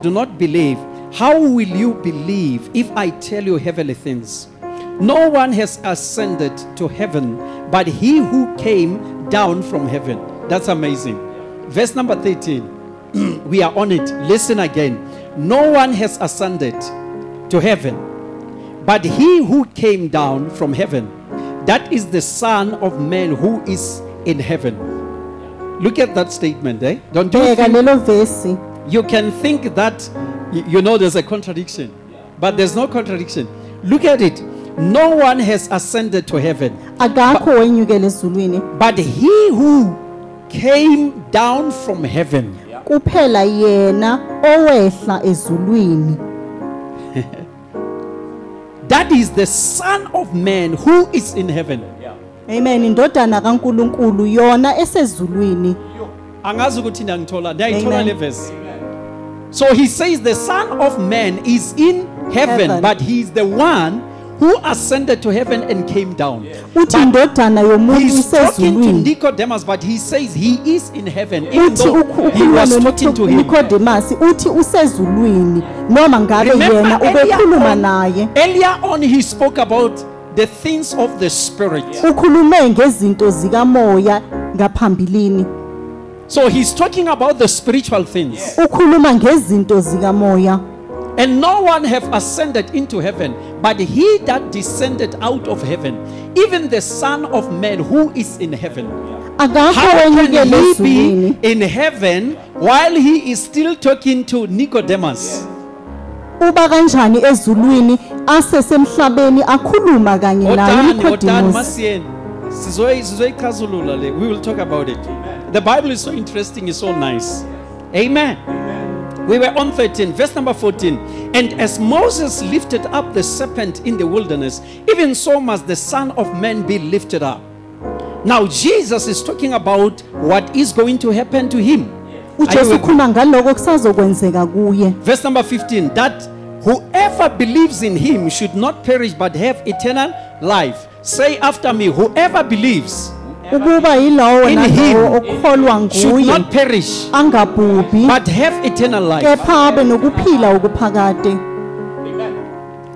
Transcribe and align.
do 0.00 0.12
not 0.12 0.38
believe, 0.38 0.78
how 1.12 1.40
will 1.40 1.66
you 1.66 1.92
believe 1.92 2.70
if 2.72 2.88
I 2.92 3.10
tell 3.10 3.42
you 3.42 3.56
heavenly 3.56 3.94
things? 3.94 4.46
No 5.00 5.28
one 5.28 5.52
has 5.54 5.80
ascended 5.82 6.56
to 6.76 6.86
heaven 6.86 7.36
but 7.68 7.88
he 7.88 8.18
who 8.18 8.54
came 8.54 9.28
down 9.28 9.60
from 9.60 9.88
heaven. 9.88 10.20
That's 10.46 10.68
amazing. 10.68 11.18
Verse 11.68 11.96
number 11.96 12.14
13. 12.14 13.42
we 13.48 13.60
are 13.60 13.76
on 13.76 13.90
it. 13.90 14.08
Listen 14.28 14.60
again. 14.60 15.04
No 15.36 15.72
one 15.72 15.92
has 15.94 16.16
ascended 16.18 16.80
to 17.50 17.58
heaven 17.60 18.84
but 18.86 19.04
he 19.04 19.44
who 19.44 19.64
came 19.64 20.06
down 20.06 20.48
from 20.48 20.72
heaven. 20.72 21.08
That 21.66 21.92
is 21.92 22.06
the 22.06 22.22
Son 22.22 22.74
of 22.74 23.00
Man 23.00 23.34
who 23.34 23.64
is 23.64 23.98
in 24.26 24.38
heaven. 24.38 24.78
Look 25.80 25.98
at 25.98 26.14
that 26.14 26.30
statement, 26.32 26.84
eh? 26.84 27.00
Don't 27.12 27.34
you 27.34 27.40
bheka 28.88 28.88
think 28.88 28.88
lelo 28.88 28.94
vesi 28.94 28.94
you 28.94 29.02
can 29.02 29.30
think 29.42 29.74
that 29.74 30.10
you 30.52 30.80
know 30.80 30.98
there's 30.98 31.16
a 31.16 31.22
contradiction 31.22 31.90
but 32.40 32.56
there's 32.56 32.76
no 32.76 32.86
contradiction. 32.86 33.48
Look 33.82 34.04
at 34.04 34.20
it. 34.20 34.40
No 34.78 35.16
one 35.16 35.40
has 35.40 35.68
ascended 35.70 36.26
to 36.28 36.36
heaven. 36.36 36.76
Akakho 36.98 37.50
wenyukela 37.50 38.06
ezulwini 38.06 38.60
but 38.78 38.98
he 38.98 39.50
who 39.50 39.96
came 40.48 41.24
down 41.30 41.72
from 41.72 42.04
heaven. 42.04 42.56
Kuphela 42.84 43.44
yena 43.44 44.20
owehla 44.42 45.22
ezulwini. 45.24 46.16
That 48.88 49.12
is 49.12 49.30
the 49.30 49.44
son 49.46 50.06
of 50.14 50.34
man 50.34 50.72
who 50.72 51.10
is 51.12 51.34
in 51.34 51.48
heaven. 51.48 51.82
Amen. 52.48 52.84
Indodana 52.84 53.40
kaNkuluNkulu 53.40 54.26
yona 54.26 54.78
esezulwini. 54.78 55.76
Angazi 56.42 56.80
ukuthi 56.80 57.04
ngiyangithola 57.04 57.54
ndiyayithola 57.54 58.00
Amen. 58.00 58.06
le 58.06 58.14
verse 58.14 58.52
so 59.50 59.74
he 59.74 59.86
says 59.86 60.20
the 60.20 60.34
son 60.34 60.80
of 60.80 60.98
man 60.98 61.38
is 61.44 61.72
in 61.76 62.06
heaven, 62.32 62.68
Heaven. 62.70 62.82
but 62.82 63.00
he 63.00 63.20
is 63.20 63.30
the 63.30 63.44
one 63.46 64.02
who 64.38 64.56
ascended 64.64 65.20
to 65.22 65.30
heaven 65.30 65.62
and 65.64 65.88
came 65.88 66.14
down 66.14 66.44
uthi 66.44 66.64
But 66.74 66.88
indodana 66.94 67.60
yomuntu 67.62 67.98
He's 68.00 68.30
talking 68.30 68.74
to 68.74 68.88
isezulwini 68.88 69.02
Nicodemus, 69.04 69.64
but 69.64 69.82
he 69.82 69.98
says 69.98 70.34
he 70.34 70.60
is 70.76 70.90
in 70.90 71.06
heaven, 71.06 71.44
even 71.46 71.74
though 71.74 72.30
he 72.30 72.46
was 72.46 72.70
talking 72.78 73.14
to 73.14 73.26
him. 73.26 73.36
noNicodemus 73.38 74.12
uthi 74.20 74.48
usezulwini 74.48 75.62
noma 75.90 76.20
ngabe 76.20 76.50
Remember, 76.50 76.98
earlier 77.02 77.34
on, 78.22 78.28
earlier 78.36 78.78
on, 78.82 79.02
he 79.02 79.22
spoke 79.22 79.58
about 79.58 79.96
the 80.36 80.46
things 80.46 80.94
of 80.94 81.18
the 81.18 81.28
spirit. 81.30 81.84
So 86.28 86.48
he's 86.48 86.74
talking 86.74 87.08
about 87.08 87.38
the 87.38 87.48
spiritual 87.48 88.04
things. 88.04 88.56
ukhuluma 88.58 89.14
ngezinto 89.14 89.80
zikamoya 89.80 90.60
And 91.16 91.40
no 91.40 91.62
one 91.62 91.82
have 91.84 92.04
ascended 92.12 92.70
into 92.74 93.00
heaven, 93.00 93.34
but 93.60 93.80
he 93.80 94.18
that 94.18 94.52
descended 94.52 95.16
out 95.20 95.48
of 95.48 95.60
heaven, 95.64 95.96
even 96.36 96.68
the 96.68 96.80
Son 96.80 97.24
of 97.24 97.50
Man 97.52 97.80
who 97.82 98.12
is 98.14 98.36
in 98.38 98.52
heaven. 98.52 98.86
akakho 99.38 99.72
How 99.74 99.90
can 99.90 100.12
wenyukela 100.16 100.44
he 100.44 100.70
ezulwini 100.70 101.40
be 101.42 101.50
in 101.52 101.60
heaven 101.62 102.36
while 102.60 102.94
he 102.94 103.32
is 103.32 103.42
still 103.44 103.74
talking 103.74 104.24
to 104.26 104.46
Nicodemus? 104.46 105.44
uba 106.40 106.68
kanjani 106.68 107.18
ezulwini 107.24 107.98
asesemhlabeni 108.26 109.42
akhuluma 109.46 110.18
kanye 110.18 110.56
naye 110.56 110.72
Otani, 110.72 110.88
otani, 110.88 111.00
uNicodemus 111.00 111.54
masiyeni. 111.54 112.04
Sizoyi- 112.48 113.02
sizoyichazulula 113.02 113.96
le. 113.96 114.10
We 114.10 114.28
will 114.28 114.40
talk 114.40 114.58
about 114.58 114.88
it. 114.88 114.98
The 115.52 115.60
Bible 115.60 115.90
is 115.90 116.00
so 116.02 116.12
interesting, 116.12 116.68
it's 116.68 116.78
so 116.78 116.94
nice. 116.94 117.42
Amen. 117.94 118.36
We 119.26 119.38
were 119.38 119.52
on 119.58 119.72
13, 119.72 120.12
verse 120.12 120.34
number 120.34 120.52
14. 120.52 121.32
And 121.34 121.54
as 121.60 121.78
Moses 121.78 122.42
lifted 122.42 122.84
up 122.86 123.14
the 123.14 123.22
serpent 123.22 123.86
in 123.86 123.96
the 123.96 124.06
wilderness, 124.06 124.60
even 124.88 125.14
so 125.14 125.40
must 125.40 125.66
the 125.66 125.76
Son 125.76 126.10
of 126.12 126.38
Man 126.38 126.66
be 126.66 126.78
lifted 126.78 127.22
up. 127.22 127.42
Now, 128.24 128.46
Jesus 128.46 129.06
is 129.06 129.22
talking 129.22 129.54
about 129.54 130.00
what 130.12 130.54
is 130.54 130.72
going 130.72 130.98
to 130.98 131.10
happen 131.10 131.48
to 131.48 131.62
him. 131.62 131.92
Are 132.38 132.46
uJesu 132.46 132.74
ukhuluma 132.74 133.08
ngaloko 133.08 133.54
kusazokwenzeka 133.54 134.46
kuye 134.46 134.90
Verse 135.02 135.24
number 135.24 135.42
15 135.42 135.94
that 135.94 136.22
whoever 136.62 137.28
believes 137.28 137.82
in 137.82 137.96
him 137.96 138.28
should 138.30 138.54
not 138.54 138.84
perish 138.84 139.12
but 139.14 139.34
have 139.34 139.62
eternal 139.66 140.12
life. 140.40 140.86
Say 141.02 141.38
after 141.38 141.72
me, 141.72 141.86
whoever 141.86 142.44
believes 142.44 143.12
ukuba 143.56 143.96
yilowo 143.96 145.16
okholwa 145.16 145.80
nguye 145.80 146.32
angabhubhi 147.12 148.08
kepha 149.20 149.66
abe 149.66 149.84
nokuphila 149.84 150.50
okuphakade. 150.56 151.57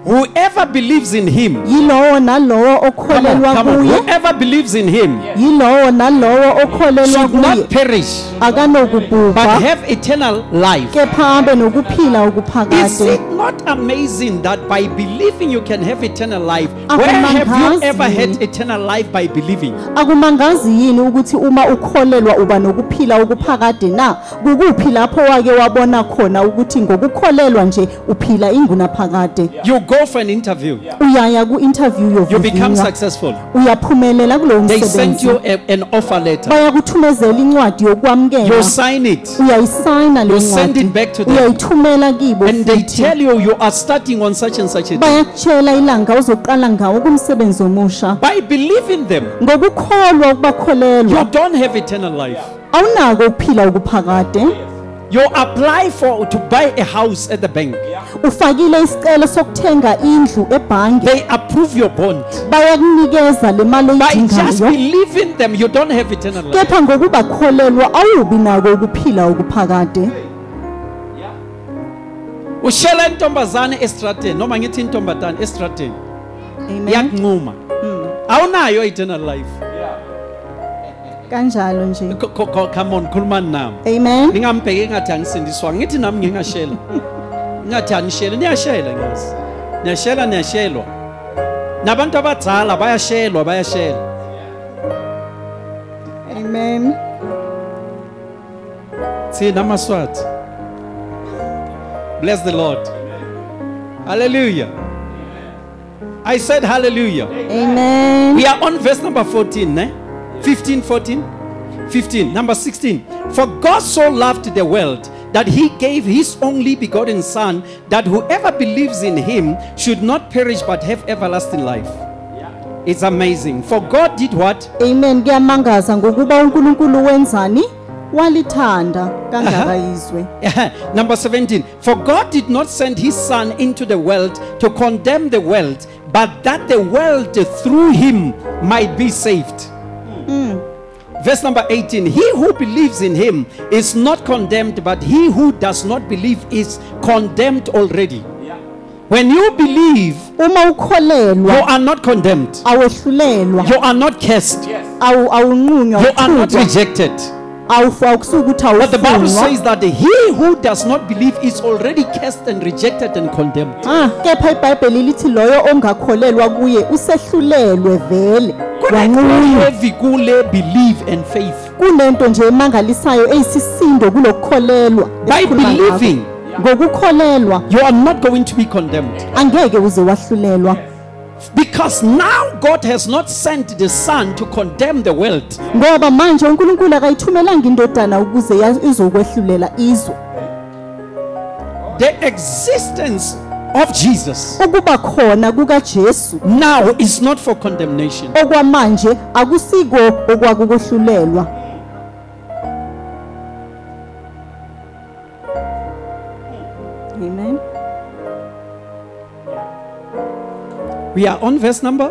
Whoever 0.05 0.67
believes 0.67 1.15
in 1.15 1.29
him, 1.29 1.65
yilowo 1.67 2.21
nalowo 2.21 2.81
come 2.81 3.27
on, 3.27 3.37
okholelwa 3.37 3.55
come 3.55 3.69
on, 3.69 3.77
kuye 3.77 3.99
whoever 3.99 4.33
believes 4.35 4.75
in 4.75 4.89
him 4.89 5.21
yilowo 5.37 5.91
nalowo 5.91 6.63
okholelwa 6.63 7.07
should 7.07 7.31
kuye 7.31 7.43
not 7.43 7.71
perish 7.71 8.23
but 8.35 8.49
akanokubhubha 8.49 9.61
have 9.61 9.93
eternal 9.93 10.45
life. 10.53 10.91
kepha 10.93 11.37
abe 11.37 11.55
nokuphila 11.55 12.25
Is 12.25 12.29
okuphakade 12.33 13.15
it 13.15 13.21
not 13.37 13.63
amazing 13.67 14.43
that 14.43 14.69
by 14.69 14.89
believing 14.89 15.51
you 15.51 15.63
can 15.63 15.83
have 15.83 16.03
eternal 16.03 16.43
life? 16.43 16.71
Akumangazi. 16.89 16.99
Where 16.99 17.45
have 17.45 17.73
you 17.73 17.83
ever 17.83 18.09
had 18.11 18.43
eternal 18.43 18.81
life 18.81 19.13
by 19.13 19.29
believing? 19.29 19.75
akumangazi 19.95 20.71
yini 20.71 21.01
ukuthi 21.01 21.37
uma 21.37 21.67
ukholelwa 21.67 22.37
uba 22.37 22.59
nokuphila 22.59 23.23
okuphakade 23.23 23.89
na 23.89 24.15
kukuphi 24.15 24.91
lapho 24.91 25.21
wake 25.21 25.51
wabona 25.51 26.05
khona 26.05 26.43
ukuthi 26.43 26.81
ngokukholelwa 26.81 27.65
nje 27.65 27.89
uphila 28.09 28.53
ingunaphakade 28.53 29.51
You 29.65 29.81
go 29.99 30.07
for 30.07 30.21
an 30.21 30.31
interview, 30.31 30.79
uyaya 31.01 31.45
ku-interview 31.47 32.27
you 32.31 32.39
become 32.39 32.77
successful. 32.77 33.35
uyaphumelela 33.55 34.39
kulowo 34.39 34.67
They 34.69 34.81
send 34.81 35.15
msebenzi 35.15 35.27
you 35.27 35.41
a- 35.45 35.73
an 35.73 35.85
offer 35.93 36.21
letter. 36.25 36.51
bayakuthumezela 36.51 37.39
incwadi 37.39 37.85
You 37.85 37.91
yokwamukela 37.91 38.63
sign 38.63 39.07
it 39.07 39.29
uyayisayina 39.41 40.23
You 40.23 40.41
send 40.41 40.77
it 40.77 40.87
back 40.87 41.13
to 41.13 41.25
them. 41.25 41.35
uyayithumela 41.37 42.13
kibo 42.13 42.45
and 42.47 42.65
they 42.67 42.77
futhi. 42.77 43.03
tell 43.03 43.23
you 43.23 43.41
you 43.41 43.55
are 43.61 43.71
starting 43.71 44.23
on 44.23 44.35
such 44.35 44.59
and 44.59 44.69
such 44.69 44.87
a 44.87 44.97
day. 44.97 44.99
bayakutshela 44.99 45.73
ilanga 45.75 46.15
ozoqala 46.15 46.69
ngawo 46.71 47.01
kumsebenzi 47.01 47.63
omusha 47.63 48.17
By 48.21 48.41
believing 48.41 49.05
them, 49.09 49.25
ngokukholwa 49.43 50.27
you 50.27 50.33
ukubakholelwa 50.33 51.25
don't 51.31 51.57
have 51.57 51.79
eternal 51.79 52.13
life. 52.29 52.41
awunako 52.73 53.23
ukuphila 53.27 53.67
okuphakade 53.69 54.47
You 55.13 55.21
apply 55.35 55.91
for 55.91 56.27
to 56.27 56.39
buy 56.39 56.73
a 56.79 56.85
house 56.85 57.29
at 57.31 57.41
the 57.41 57.49
bank. 57.49 57.77
ufakile 58.25 58.83
isicelo 58.83 59.27
sokuthenga 59.27 59.99
indlu 60.01 60.47
ebhange 60.51 61.07
They 61.07 61.25
approve 61.29 61.79
your 61.79 61.91
bond. 61.91 62.25
bayakunikeza 62.51 63.53
le 63.53 63.65
mali 63.65 63.87
By 63.99 64.15
just 64.21 64.63
oyidingayo 64.63 64.71
believing 64.71 65.37
them, 65.37 65.55
you 65.55 65.69
don't 65.69 65.93
have 65.93 66.13
eternal 66.13 66.43
life. 66.45 66.59
kepha 66.59 66.83
ngokubakholelwa 66.83 67.91
awubi 67.95 68.37
nako 68.37 68.69
ukuphila 68.73 69.27
okuphakade 69.27 70.11
Ushela 72.63 73.09
intombazane 73.09 73.77
estrateni 73.81 74.39
noma 74.39 74.59
ngithi 74.59 74.81
intombatane 74.81 75.39
estrateni 75.43 75.93
amen 76.69 76.89
iyakunquma. 76.89 77.53
Awunayo 78.29 78.85
eternal 78.85 79.21
life. 79.21 79.51
Kanjalo 81.33 81.85
nje. 81.87 82.15
Co- 82.21 82.29
co- 82.37 82.47
co- 82.47 82.69
Come 82.75 82.95
on, 82.95 83.07
khulumani 83.09 83.51
nami. 83.51 83.77
amen. 83.87 84.31
Ningambheki 84.33 84.81
engathi 84.83 85.13
angisindiswanga. 85.13 85.79
Ngithi 85.79 85.99
nami 85.99 86.19
ngingashela. 86.19 86.77
Ngathi 87.69 87.95
anishele 87.95 88.37
niyashela 88.37 88.91
ngazi 88.93 89.27
niyashela 89.85 90.27
niyashelwa. 90.27 90.85
Nabantu 91.85 92.19
abadala 92.19 92.77
bayashelwa 92.77 93.45
bayashela 93.45 93.99
amen. 96.37 96.95
Thina 99.33 99.61
amaswati 99.61 100.21
bless 102.21 102.41
the 102.45 102.53
lord. 102.53 102.79
Hallelujah. 104.07 104.69
I 106.25 106.39
said 106.39 106.63
hallelujah. 106.65 107.27
Amen. 107.51 108.37
We 108.37 108.47
are 108.47 108.59
on 108.63 108.79
verse 108.79 109.03
number 109.03 109.25
14 109.25 109.79
eh? 109.79 109.89
15 110.43 110.83
14 110.83 111.89
15 111.91 112.33
number 112.33 112.55
16 112.55 113.05
for 113.33 113.47
god 113.61 113.81
so 113.81 114.11
loved 114.11 114.55
the 114.55 114.65
world 114.65 115.09
that 115.33 115.47
he 115.49 115.69
gave 115.79 116.05
his 116.05 116.37
only 116.43 116.77
begotten 116.77 117.23
son 117.23 117.63
that 117.89 118.07
whoever 118.07 118.53
believes 118.53 119.03
in 119.03 119.17
him 119.17 119.57
should 119.77 120.03
not 120.03 120.31
perish 120.31 120.63
but 120.63 120.83
have 120.83 121.03
everlasting 121.09 121.65
life. 121.65 121.87
Yeah. 122.37 122.83
it's 122.87 123.03
amazing. 123.03 123.63
For 123.63 123.81
god 123.81 124.17
did 124.17 124.35
what? 124.35 124.71
Amen. 124.83 125.23
Kuyamangaza 125.25 125.97
ngokuba 125.97 126.43
uNkulunkulu 126.43 127.05
wenzani? 127.05 127.63
Walithanda. 128.13 129.11
Kangaka 129.31 129.77
izwe 129.77 130.27
number 130.95 131.17
17 131.17 131.63
for 131.81 131.97
god 131.97 132.31
did 132.31 132.49
not 132.51 132.69
send 132.69 132.99
his 132.99 133.15
son 133.29 133.53
into 133.59 133.87
the 133.87 133.99
world 133.99 134.39
to 134.59 134.71
condemn 134.71 135.31
the 135.31 135.41
world 135.41 135.87
but 136.13 136.31
that 136.43 136.69
the 136.69 136.77
world 136.79 137.33
through 137.63 137.93
him 137.93 138.33
might 138.63 138.99
be 138.99 139.09
saved 139.11 139.72
Verse 141.25 141.43
number 141.45 141.65
18 141.71 142.07
He 142.07 142.31
who 142.33 142.53
believes 142.53 143.01
in 143.01 143.15
him 143.15 143.47
is 143.71 143.95
not 143.95 144.25
condemned, 144.25 144.83
but 144.83 145.03
he 145.03 145.31
who 145.31 145.53
does 145.53 145.85
not 145.85 146.09
believe 146.09 146.45
is 146.51 146.79
condemned 147.03 147.69
already. 147.71 148.25
When 149.09 149.31
you 149.31 149.51
believe, 149.59 150.17
uma 150.41 150.73
you 150.73 151.51
are 151.51 151.79
not 151.79 152.03
condemned, 152.03 152.55
awehlulelwa 152.65 153.69
you 153.69 153.77
are 153.77 153.93
not 153.95 154.21
cursed, 154.21 154.61
awu 155.01 155.29
awunqunywa 155.29 156.01
you 156.03 156.13
are 156.17 156.29
not 156.29 156.49
uthukwa, 156.49 156.65
rejected. 156.65 157.42
Awufu 157.77 158.07
awukusuki 158.07 158.37
ukuthi 158.37 158.65
But 158.67 158.91
the 158.91 158.99
Bible 158.99 159.09
awufunwa 159.11 159.49
says 159.49 159.63
that 159.63 159.83
he 159.85 160.33
who 160.39 160.57
does 160.57 160.87
not 160.87 161.01
believe 161.09 161.35
is 161.43 161.61
already 161.61 162.05
cursed 162.05 162.49
and 162.49 162.63
rejected 162.63 163.17
and 163.17 163.31
condemned. 163.31 163.75
ah 163.87 164.09
kepha 164.23 164.51
ibhayibheli 164.51 165.03
lithi 165.03 165.29
loyo 165.29 165.63
ongakholelwa 165.73 166.51
kuye 166.51 166.79
usehlulelwe 166.93 167.97
vele 168.11 168.55
wanqunywa 168.95 169.61
Heavy 169.65 169.91
kule 169.91 170.43
believe 170.43 171.13
and 171.13 171.25
faith. 171.25 171.71
kunento 171.79 172.29
nje 172.29 172.43
emangalisayo 172.47 173.33
eyisisindo 173.35 174.11
kulokukholelwa 174.11 175.09
By 175.27 175.33
esikhuluma 175.35 175.69
ngakho. 175.73 175.99
believing, 175.99 176.23
ngokukholelwa 176.61 177.63
you 177.71 177.81
are 177.87 177.93
not 177.97 178.29
going 178.31 178.45
to 178.45 178.55
be 178.57 178.65
condemned. 178.65 179.23
angeke 179.37 179.79
uze 179.79 180.01
wahlulelwa 180.01 180.77
Because 181.55 182.03
now 182.07 182.51
God 182.61 182.85
has 182.85 183.07
not 183.09 183.29
sent 183.29 183.79
the 183.79 183.89
Son 183.89 184.35
to 184.37 184.47
condemn 184.47 185.03
the 185.03 185.13
world, 185.13 185.59
ngoba 185.77 186.11
manje 186.11 186.47
uNkulunkulu 186.47 186.95
akayithumelanga 186.97 187.69
indodana 187.69 188.21
ukuze 188.21 188.59
ya- 188.59 188.77
izokwehlulela 188.83 189.71
izwe. 189.77 190.15
The 191.99 192.27
existence 192.27 193.37
of 193.75 193.93
Jesus 193.93 194.59
ukuba 194.67 194.99
khona 194.99 195.53
kukaJesu 195.53 196.41
now 196.45 196.95
is 196.99 197.23
not 197.23 197.39
for 197.39 197.55
condemnation. 197.59 198.31
okwamanje 198.43 199.17
akusiko 199.35 199.97
We 211.15 211.27
are 211.27 211.39
on 211.41 211.59
verse 211.59 211.83
number 211.83 212.09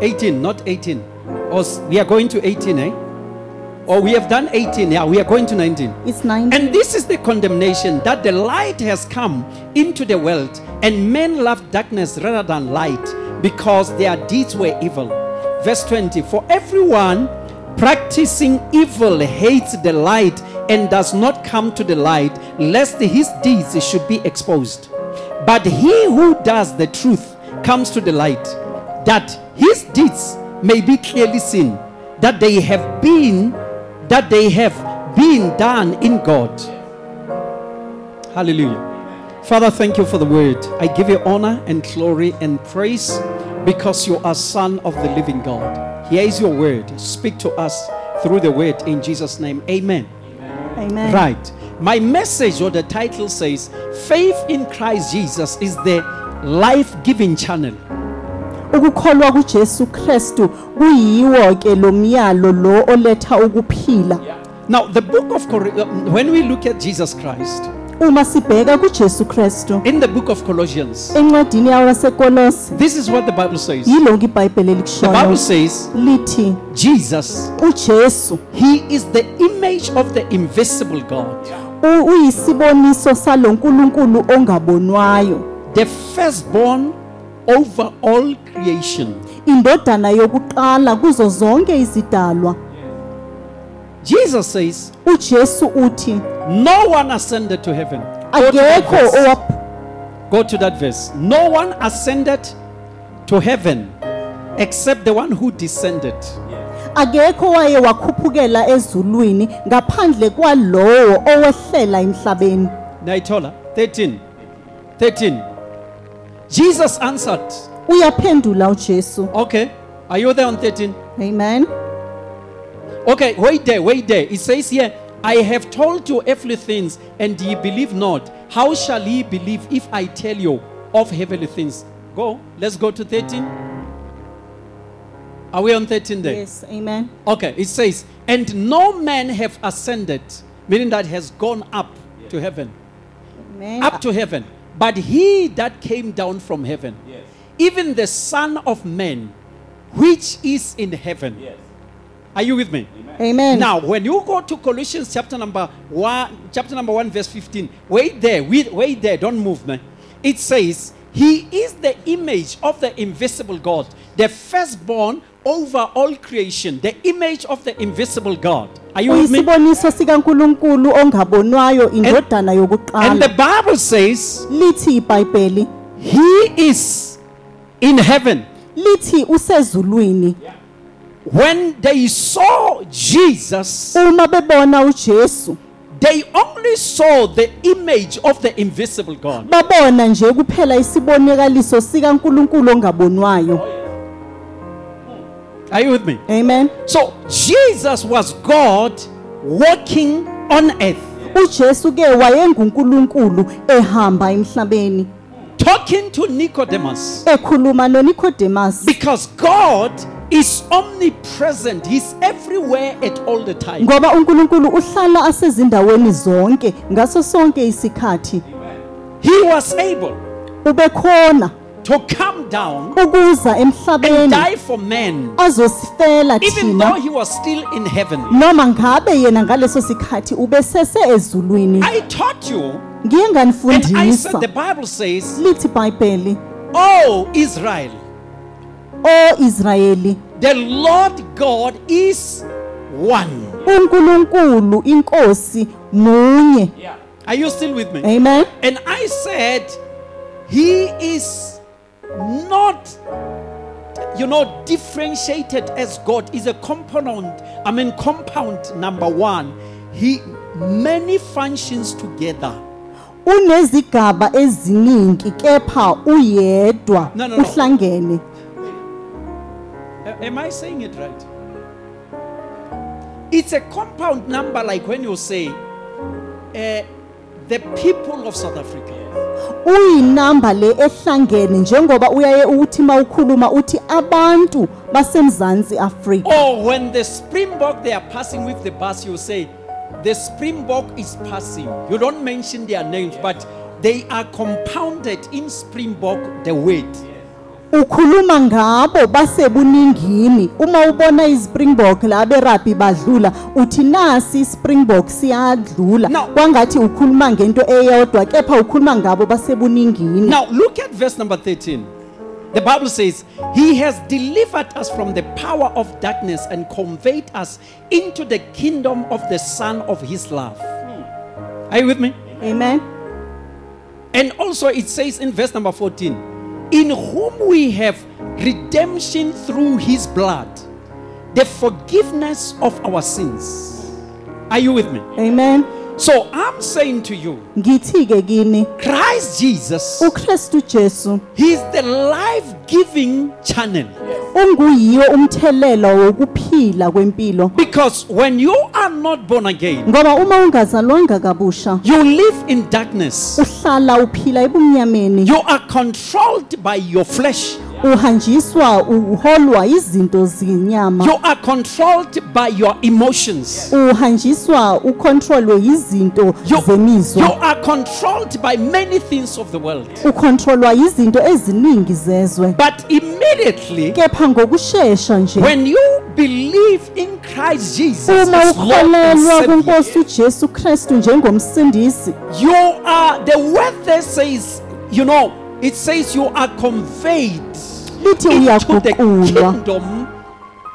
18, 0.00 0.40
not 0.40 0.62
18. 0.66 1.02
Or 1.50 1.64
we 1.88 1.98
are 1.98 2.04
going 2.04 2.28
to 2.28 2.46
18, 2.46 2.78
eh? 2.78 2.90
Or 3.86 4.00
we 4.00 4.12
have 4.12 4.28
done 4.28 4.48
18, 4.52 4.92
yeah, 4.92 5.04
we 5.04 5.20
are 5.20 5.24
going 5.24 5.46
to 5.46 5.56
19. 5.56 5.92
It's 6.06 6.22
19. 6.22 6.52
And 6.52 6.72
this 6.72 6.94
is 6.94 7.06
the 7.06 7.18
condemnation 7.18 7.98
that 8.04 8.22
the 8.22 8.30
light 8.30 8.78
has 8.80 9.04
come 9.06 9.44
into 9.74 10.04
the 10.04 10.16
world, 10.16 10.60
and 10.84 11.12
men 11.12 11.42
love 11.42 11.72
darkness 11.72 12.16
rather 12.22 12.46
than 12.46 12.70
light 12.70 13.42
because 13.42 13.90
their 13.98 14.16
deeds 14.28 14.54
were 14.54 14.78
evil. 14.80 15.08
Verse 15.64 15.82
20 15.84 16.22
For 16.22 16.44
everyone 16.48 17.26
practicing 17.76 18.60
evil 18.72 19.18
hates 19.18 19.76
the 19.78 19.92
light 19.92 20.40
and 20.70 20.88
does 20.88 21.12
not 21.12 21.44
come 21.44 21.74
to 21.74 21.82
the 21.82 21.96
light, 21.96 22.38
lest 22.60 23.00
his 23.00 23.28
deeds 23.42 23.84
should 23.84 24.06
be 24.06 24.20
exposed. 24.20 24.88
But 25.46 25.66
he 25.66 26.04
who 26.06 26.40
does 26.42 26.76
the 26.76 26.86
truth 26.86 27.36
comes 27.64 27.90
to 27.90 28.00
the 28.00 28.12
light, 28.12 28.44
that 29.06 29.38
his 29.56 29.84
deeds 29.84 30.36
may 30.62 30.80
be 30.80 30.96
clearly 30.96 31.38
seen, 31.38 31.78
that 32.20 32.40
they 32.40 32.60
have 32.60 33.02
been 33.02 33.52
that 34.08 34.28
they 34.28 34.50
have 34.50 34.74
been 35.14 35.56
done 35.56 35.94
in 36.02 36.16
God. 36.24 36.60
Hallelujah. 38.34 38.88
Father, 39.44 39.70
thank 39.70 39.98
you 39.98 40.04
for 40.04 40.18
the 40.18 40.24
word. 40.24 40.64
I 40.80 40.88
give 40.88 41.08
you 41.08 41.20
honor 41.24 41.62
and 41.66 41.82
glory 41.94 42.32
and 42.40 42.62
praise 42.64 43.18
because 43.64 44.06
you 44.06 44.16
are 44.18 44.34
Son 44.34 44.80
of 44.80 44.94
the 44.94 45.10
living 45.14 45.42
God. 45.42 46.10
Here 46.10 46.22
is 46.22 46.40
your 46.40 46.54
word. 46.54 47.00
Speak 47.00 47.38
to 47.38 47.50
us 47.52 47.88
through 48.22 48.40
the 48.40 48.50
word 48.50 48.82
in 48.82 49.00
Jesus' 49.00 49.38
name. 49.38 49.62
Amen. 49.68 50.08
Amen. 50.76 51.14
Right. 51.14 51.52
My 51.80 51.98
message 51.98 52.60
or 52.60 52.70
the 52.70 52.82
title 52.82 53.28
says 53.28 53.70
Faith 54.06 54.36
in 54.48 54.66
Christ 54.66 55.12
Jesus 55.12 55.56
is 55.60 55.76
the 55.76 56.02
life 56.44 56.94
giving 57.04 57.36
channel. 57.36 57.74
ukukholwa 58.72 59.32
kuJesu 59.32 59.86
Kristu 59.86 60.48
kuyiwo 60.48 61.54
ke 61.58 61.74
lo 61.74 61.92
myalo 61.92 62.52
lo 62.52 62.84
oletha 62.86 63.36
ukuphila. 63.38 64.18
Now, 64.68 64.86
the 64.86 65.00
book 65.02 65.32
of 65.32 65.48
Cor- 65.48 65.66
uh, 65.80 65.84
when 66.12 66.30
we 66.30 66.42
look 66.42 66.66
at 66.66 66.78
Jesus 66.80 67.14
Christ 67.14 67.62
uma 68.00 68.24
sibheka 68.24 68.78
kuJesu 68.78 69.24
Kristu 69.24 69.82
in 69.86 70.00
the 70.00 70.08
book 70.08 70.28
of 70.30 70.44
Colossians, 70.44 71.10
encwadini 71.16 71.68
yawo 71.68 71.86
yaseKolosi 71.88 72.76
this 72.78 72.96
is 72.96 73.10
what 73.10 73.26
the 73.26 73.32
Bible 73.32 73.58
says. 73.58 73.88
yilonke 73.88 74.24
ibhayibheli 74.26 74.74
The 74.74 75.06
Bible 75.06 75.18
likushoyo 75.20 75.36
says 75.36 75.88
lithi 75.94 76.54
Jesus, 76.74 77.50
uJesu. 77.58 78.38
He 78.52 78.76
is 78.94 79.04
the 79.12 79.24
image 79.38 79.90
of 79.96 80.12
the 80.14 80.24
invisible 80.34 81.00
God, 81.02 81.46
uyisiboniso 81.82 83.14
salonkulunkulu 83.14 84.24
ongabonwayo 84.36 85.40
the 85.74 85.86
firstborn 85.86 86.92
over 87.46 87.90
all 88.02 88.36
creation. 88.52 89.14
indodana 89.46 90.10
yokuqala 90.10 90.96
kuzo 90.96 91.28
zonke 91.28 91.78
izidalwa 91.80 92.54
Jesus 94.04 94.52
says, 94.52 94.92
uJesu 95.06 95.66
uthi 95.66 96.20
No 96.50 96.88
one 96.88 97.10
ascended 97.12 97.62
to 97.62 97.72
heaven. 97.72 98.00
Go 98.32 98.50
to, 98.50 98.56
that 98.56 98.84
akekho 98.84 99.10
verse. 99.10 99.36
Go 100.30 100.42
to 100.42 100.58
that 100.58 100.80
verse. 100.80 101.12
No 101.14 101.50
one 101.50 101.74
ascended 101.80 102.40
to 103.26 103.40
heaven 103.40 103.88
except 104.58 105.04
the 105.04 105.12
one 105.12 105.30
who 105.30 105.52
descended. 105.52 106.14
Akekho 106.94 107.50
waye 107.50 107.78
wakhuphukela 107.78 108.68
ezulwini 108.68 109.48
ngaphandle 109.68 110.30
kwalowo 110.30 111.22
owehlela 111.26 112.00
emhlabeni 112.00 112.68
Naitola 113.04 113.52
13. 113.76 114.12
13. 114.98 115.42
Jesus 116.48 116.98
answered, 117.00 117.52
uyaphendula 117.88 118.68
uJesu 118.70 119.28
Okay, 119.34 119.68
are 120.08 120.20
you 120.22 120.34
there 120.34 120.46
on 120.48 120.56
13? 120.56 120.92
amen 121.20 121.66
Okay, 123.06 123.34
wait 123.38 123.64
there, 123.64 123.80
wait 123.80 124.06
there. 124.06 124.26
It 124.30 124.40
says 124.40 124.68
here, 124.70 124.92
I 125.24 125.36
have 125.36 125.70
told 125.70 126.06
you 126.08 126.22
earthly 126.26 126.56
things, 126.56 126.98
and 127.18 127.40
ye 127.40 127.54
believe 127.54 127.94
not. 127.94 128.30
How 128.50 128.74
shall 128.74 129.02
ye 129.08 129.22
believe 129.22 129.66
if 129.70 129.88
I 129.92 130.04
tell 130.04 130.36
you 130.36 130.60
of 130.92 131.10
heavenly 131.10 131.46
things? 131.46 131.84
Go, 132.14 132.38
let's 132.58 132.76
go 132.76 132.90
to 132.90 133.02
13. 133.04 133.69
Are 135.52 135.62
we 135.62 135.74
on 135.74 135.86
13 135.86 136.22
there? 136.22 136.34
yes 136.34 136.64
amen 136.68 137.10
Okay, 137.26 137.54
it 137.56 137.66
says, 137.68 138.04
and 138.28 138.54
no 138.68 138.98
man 139.00 139.28
have 139.30 139.58
ascended, 139.62 140.22
meaning 140.68 140.90
that 140.90 141.06
has 141.06 141.32
gone 141.32 141.66
up 141.72 141.94
to 142.28 142.40
heaven, 142.40 142.70
amen 143.56 143.82
up 143.82 144.00
to 144.00 144.12
heaven, 144.12 144.44
but 144.78 144.96
he 144.96 145.48
that 145.48 145.80
came 145.80 146.12
down 146.12 146.38
from 146.40 146.64
heaven, 146.64 146.94
even 147.58 147.94
the 147.94 148.06
Son 148.06 148.58
of 148.58 148.84
Man, 148.84 149.32
which 149.92 150.38
is 150.42 150.74
in 150.78 150.92
heaven. 150.92 151.38
Yes. 151.40 151.56
Are 152.34 152.42
you 152.42 152.54
with 152.56 152.70
me? 152.72 152.86
amen 153.20 153.58
Now, 153.58 153.80
when 153.80 154.04
you 154.04 154.22
go 154.24 154.40
to 154.40 154.56
Colossians 154.56 155.12
chapter 155.12 155.36
number 155.36 155.68
one, 155.88 156.48
chapter 156.52 156.74
number 156.76 156.92
one, 156.92 157.10
verse 157.10 157.26
15, 157.26 157.68
wait 157.88 158.20
there, 158.20 158.42
wait, 158.44 158.72
wait 158.72 159.02
there, 159.02 159.16
don't 159.16 159.38
move, 159.38 159.66
man. 159.66 159.80
It 160.22 160.38
says, 160.38 160.92
He 161.12 161.40
is 161.50 161.74
the 161.74 161.96
image 162.08 162.56
of 162.62 162.80
the 162.80 162.98
invisible 163.00 163.58
God, 163.58 163.88
the 164.16 164.28
firstborn 164.28 165.22
over 165.44 165.88
all 165.94 166.14
creation, 166.16 166.80
the 166.80 166.94
image 167.04 167.44
of 167.46 167.64
the 167.64 167.80
invisible 167.82 168.36
God. 168.36 168.68
Are 168.94 169.02
you 169.02 169.12
with 169.12 169.30
me? 169.30 169.38
uyisiboniso 169.38 169.90
sikaNkuluNkulu 169.90 170.90
ongabonwayo 170.94 171.90
indodana 171.90 172.52
And 172.52 172.68
the 173.22 173.28
yokuqala 173.28 173.36
Bible 173.36 173.76
says, 173.78 174.46
lithi 174.50 174.96
ibhayibheli 174.96 175.66
He 175.98 176.68
is 176.68 177.18
in 177.80 177.98
heaven. 177.98 178.44
lithi 178.76 179.24
usezulwini 179.28 180.34
When 181.32 181.80
they 181.80 182.08
saw 182.08 182.82
Jesus, 182.90 183.94
uma 183.96 184.26
bebona 184.28 184.82
uJesu 184.84 185.56
they 186.00 186.24
only 186.34 186.76
saw 186.76 187.26
the 187.26 187.50
image 187.62 188.18
of 188.24 188.40
the 188.40 188.60
invisible 188.60 189.14
God. 189.16 189.48
babona 189.50 190.06
nje 190.06 190.32
kuphela 190.32 190.76
isibonakaliso 190.76 191.80
sikaNkuluNkulu 191.80 192.70
ongabonwayo 192.72 193.79
Are 195.72 195.80
you 195.80 195.90
with 195.90 196.04
me? 196.04 196.18
amen. 196.28 196.70
So 196.86 197.14
Jesus 197.28 198.04
was 198.04 198.32
God 198.42 199.00
walking 199.44 200.26
on 200.50 200.70
earth, 200.82 200.98
uJesu 201.34 201.92
ke 201.92 202.02
wayenguNkulunkulu 202.02 203.46
ehamba 203.68 204.32
emhlabeni. 204.32 205.06
Talking 205.56 206.10
to 206.10 206.26
Nicodemus. 206.26 207.24
ekhuluma 207.26 207.88
noNicodemus. 207.88 208.84
Because 208.86 209.26
God 209.36 209.92
is 210.30 210.62
omnipresent, 210.70 211.86
He's 211.86 212.14
everywhere 212.22 212.96
at 213.02 213.18
all 213.28 213.44
the 213.44 213.54
time. 213.54 213.84
ngoba 213.84 214.12
uNkulunkulu 214.12 214.68
uhlala 214.68 215.24
asezindaweni 215.24 216.12
zonke 216.12 216.74
ngaso 216.92 217.22
sonke 217.22 217.66
isikhathi. 217.68 218.42
He 219.22 219.42
was 219.42 219.72
able 219.74 220.16
ubekhona 220.64 221.50
to 221.90 222.16
come 222.16 222.48
down 222.48 222.92
ukuza 222.92 223.50
and 223.56 223.72
emhlabeni 223.72 224.28
die 224.30 224.56
for 224.56 224.78
men, 224.78 225.30
azosifela 225.36 226.38
even 226.42 226.78
though 226.78 227.00
he 227.00 227.08
was 227.08 227.28
still 227.40 227.64
in 227.76 227.86
heaven. 227.86 228.20
noma 228.32 228.66
ngabe 228.66 229.10
yena 229.22 229.42
ngaleso 229.42 229.80
sikhathi 229.82 230.34
ubesese 230.34 230.98
ezulwini. 231.08 231.80
I 231.82 232.00
taught 232.08 232.50
you, 232.50 232.80
ngiye 233.06 233.24
and 233.28 233.36
I 233.38 233.44
nganifundisa 233.44 234.30
said 234.30 234.40
the 234.40 234.48
Bible 234.48 234.86
says, 234.86 235.38
lithi 235.38 235.68
ibhayibheli 235.68 236.36
Oh, 236.74 237.28
Israel, 237.34 237.90
o 239.04 239.36
Israyeli 239.38 240.16
the 240.40 240.54
Lord 240.54 241.22
God 241.34 241.74
is 241.88 242.44
one. 242.92 243.46
uNkulunkulu 243.66 244.82
inkosi 244.84 245.68
munye. 245.92 246.70
Are 247.26 247.34
you 247.36 247.50
still 247.50 247.74
with 247.74 247.92
me? 247.92 248.00
amen. 248.16 248.46
And 248.62 248.78
I 248.86 249.06
said, 249.06 249.70
He 250.48 250.84
is 251.00 251.59
not, 252.18 252.88
you 254.18 254.26
know, 254.26 254.62
differentiated 254.66 255.70
as 255.70 255.98
God. 256.06 256.34
Is 256.34 256.46
a 256.46 256.54
component, 256.54 257.40
I 257.64 257.70
mean, 257.70 257.92
compound 257.98 258.58
number 258.76 259.08
one. 259.08 259.52
He 259.92 260.18
many 260.56 261.18
functions 261.18 261.94
together. 261.94 262.52
unezigaba 263.26 264.30
eziningi 264.32 265.30
kepha 265.30 265.92
uyedwa 266.06 267.10
No, 267.14 267.26
no, 267.28 267.36
no. 267.36 267.42
uhlangene 267.42 268.20
A- 270.06 270.24
Am 270.26 270.38
I 270.38 270.50
saying 270.50 270.80
it 270.82 270.94
right? 270.96 271.26
It's 273.30 273.52
a 273.52 273.60
compound 273.60 274.28
number, 274.28 274.64
like 274.64 274.88
when 274.88 275.04
you 275.04 275.16
say, 275.16 275.48
uh, 275.48 276.82
the 277.48 277.58
people 277.76 278.26
of 278.26 278.34
South 278.34 278.56
Africa. 278.56 278.94
Uyinamba 279.66 280.52
le 280.52 280.70
ehlangene 280.70 281.58
njengoba 281.58 282.10
uyaye 282.10 282.44
uthi 282.44 282.82
uthi 283.52 283.80
abantu 283.88 284.68
basemzansi 284.92 285.78
Afrika 285.78 286.28
Or 286.28 286.64
when 286.64 286.92
the 286.92 287.04
Springbok 287.04 287.82
they 287.82 287.92
are 287.92 288.04
passing 288.10 288.44
with 288.44 288.62
the 288.62 288.70
bus, 288.70 289.06
you 289.06 289.16
say, 289.16 289.48
the 290.02 290.14
Springbok 290.14 290.98
is 290.98 291.16
passing. 291.28 291.68
You 291.90 291.98
don't 291.98 292.22
mention 292.24 292.66
their 292.66 292.84
names, 292.84 293.16
but 293.22 293.46
they 293.82 294.06
are 294.08 294.24
compounded 294.32 295.26
in 295.32 295.50
Springbok 295.50 296.44
the 296.44 296.54
weight. 296.54 297.09
Ukhuluma 297.72 298.40
ngabo 298.40 299.06
basebuningini 299.06 300.50
uma 300.58 300.90
ubona 300.90 301.26
iSpringbok 301.26 302.02
la 302.02 302.26
badlula 302.26 303.32
uthi 303.54 303.82
nasi 303.82 304.40
iSpringbok 304.40 305.08
siyadlula 305.08 306.08
kwangathi 306.34 306.78
ukhuluma 306.78 307.30
ngento 307.32 307.62
eyodwa 307.66 308.26
kepha 308.26 308.60
ukhuluma 308.60 308.96
ngabo 308.96 309.26
basebuningini 309.26 310.20
Now, 310.20 310.46
look 310.50 310.78
at 310.78 310.90
verse 310.92 311.18
number 311.18 311.36
13. 311.36 311.84
The 312.52 312.60
Bible 312.60 312.88
says, 312.88 313.24
He 313.54 313.76
has 313.76 314.00
delivered 314.08 314.76
us 314.76 314.90
from 314.90 315.14
the 315.14 315.22
power 315.36 315.72
of 315.76 316.00
darkness 316.00 316.46
and 316.50 316.68
conveyed 316.68 317.30
us 317.32 317.60
into 317.90 318.24
the 318.24 318.40
kingdom 318.52 319.04
of 319.04 319.20
the 319.28 319.38
Son 319.38 319.82
of 319.82 320.00
His 320.02 320.32
love. 320.32 320.60
Are 321.70 321.78
you 321.78 321.86
with 321.86 322.00
me? 322.00 322.12
amen 322.42 322.80
And 324.14 324.32
also, 324.40 324.66
it 324.66 324.88
says 324.88 325.20
in 325.20 325.30
verse 325.30 325.54
number 325.54 325.70
14, 325.70 326.14
In 326.72 326.90
whom 326.90 327.48
we 327.48 327.70
have 327.72 327.96
redemption 328.38 329.32
through 329.32 329.78
his 329.78 330.06
blood, 330.06 330.48
the 331.34 331.44
forgiveness 331.44 332.54
of 332.62 332.78
our 332.84 333.02
sins. 333.02 333.90
Are 334.50 334.58
you 334.58 334.72
with 334.72 334.90
me? 334.92 335.00
amen 335.18 335.64
So 335.96 336.30
I'm 336.32 336.62
saying 336.62 337.02
to 337.04 337.14
you, 337.14 337.36
ngithi 337.58 338.06
ke 338.08 338.26
kini 338.26 338.64
Christ 338.78 339.38
Jesus, 339.40 340.00
uKristu 340.02 340.62
Jesu 340.66 341.20
He 341.34 341.52
is 341.52 341.60
the 341.72 341.82
life 341.82 342.54
giving 342.66 343.32
channel. 343.44 343.86
unguyiwo 344.34 345.04
umthelelo 345.14 345.88
wokuphila 345.96 346.49
kwempilo. 346.92 347.48
Because 347.56 348.06
when 348.08 348.38
you 348.38 348.54
are 348.72 348.90
not 348.90 349.26
born 349.26 349.46
again, 349.46 349.84
ngoba 349.88 350.14
uma 350.14 350.36
ungazalwanga 350.44 351.18
kabusha 351.18 351.80
you 351.84 352.02
live 352.04 352.36
in 352.48 352.70
darkness, 352.70 353.38
uhlala 353.38 353.98
uphila 354.02 354.42
ebumnyameni. 354.42 355.28
You 355.28 355.42
are 355.46 355.62
controlled 355.68 356.62
by 356.62 356.76
your 356.76 357.04
flesh, 357.04 357.56
uhanjiswa 357.84 358.82
uholwa 358.82 359.66
izinto 359.66 360.26
zenyama 360.26 361.04
you 361.04 361.18
are 361.22 361.40
controlled 361.44 362.22
by 362.34 362.48
your 362.58 362.76
emotions. 362.82 363.72
uhanjiswa 363.90 364.80
ukontrolwe 364.80 365.56
izinto 365.64 366.22
You, 366.22 366.34
you 366.56 366.62
zemizwa 366.66 367.42
are 367.42 367.60
controlled 367.62 368.38
by 368.42 368.56
many 368.56 368.98
things 369.00 369.38
of 369.38 369.50
the 369.50 369.56
world. 369.56 369.86
ukontrolwa 370.04 370.74
izinto 370.74 371.22
eziningi 371.28 371.94
zezwe 371.94 372.46
But 372.58 372.84
immediately, 372.92 373.92
kepha 373.92 374.28
ngokushesha 374.28 375.18
nje 375.18 375.40
when 375.40 375.66
you 375.66 375.78
believe 376.16 376.80
in 376.94 377.08
Christ 377.34 377.76
Jesus, 377.78 378.08
uma 378.28 378.36
as 378.42 378.56
Lord 378.56 378.72
and 378.72 378.94
ukholelwa 378.94 379.16
Savior, 379.40 379.62
kunkosi 379.62 379.98
uJesu 379.98 380.48
Kristu 380.48 380.94
njengomsindisi 380.94 382.12
you 382.42 382.54
are, 382.86 383.24
the 383.24 383.38
word 383.38 383.74
there 383.84 384.02
says, 384.02 384.62
you 384.92 385.04
know, 385.04 385.32
it 385.62 385.74
says 385.74 386.16
you 386.16 386.30
are 386.34 386.52
conveyed 386.60 387.42
into 388.04 388.28
the 388.28 388.34
uyaguqulwa 388.34 389.52
kingdom 389.52 390.06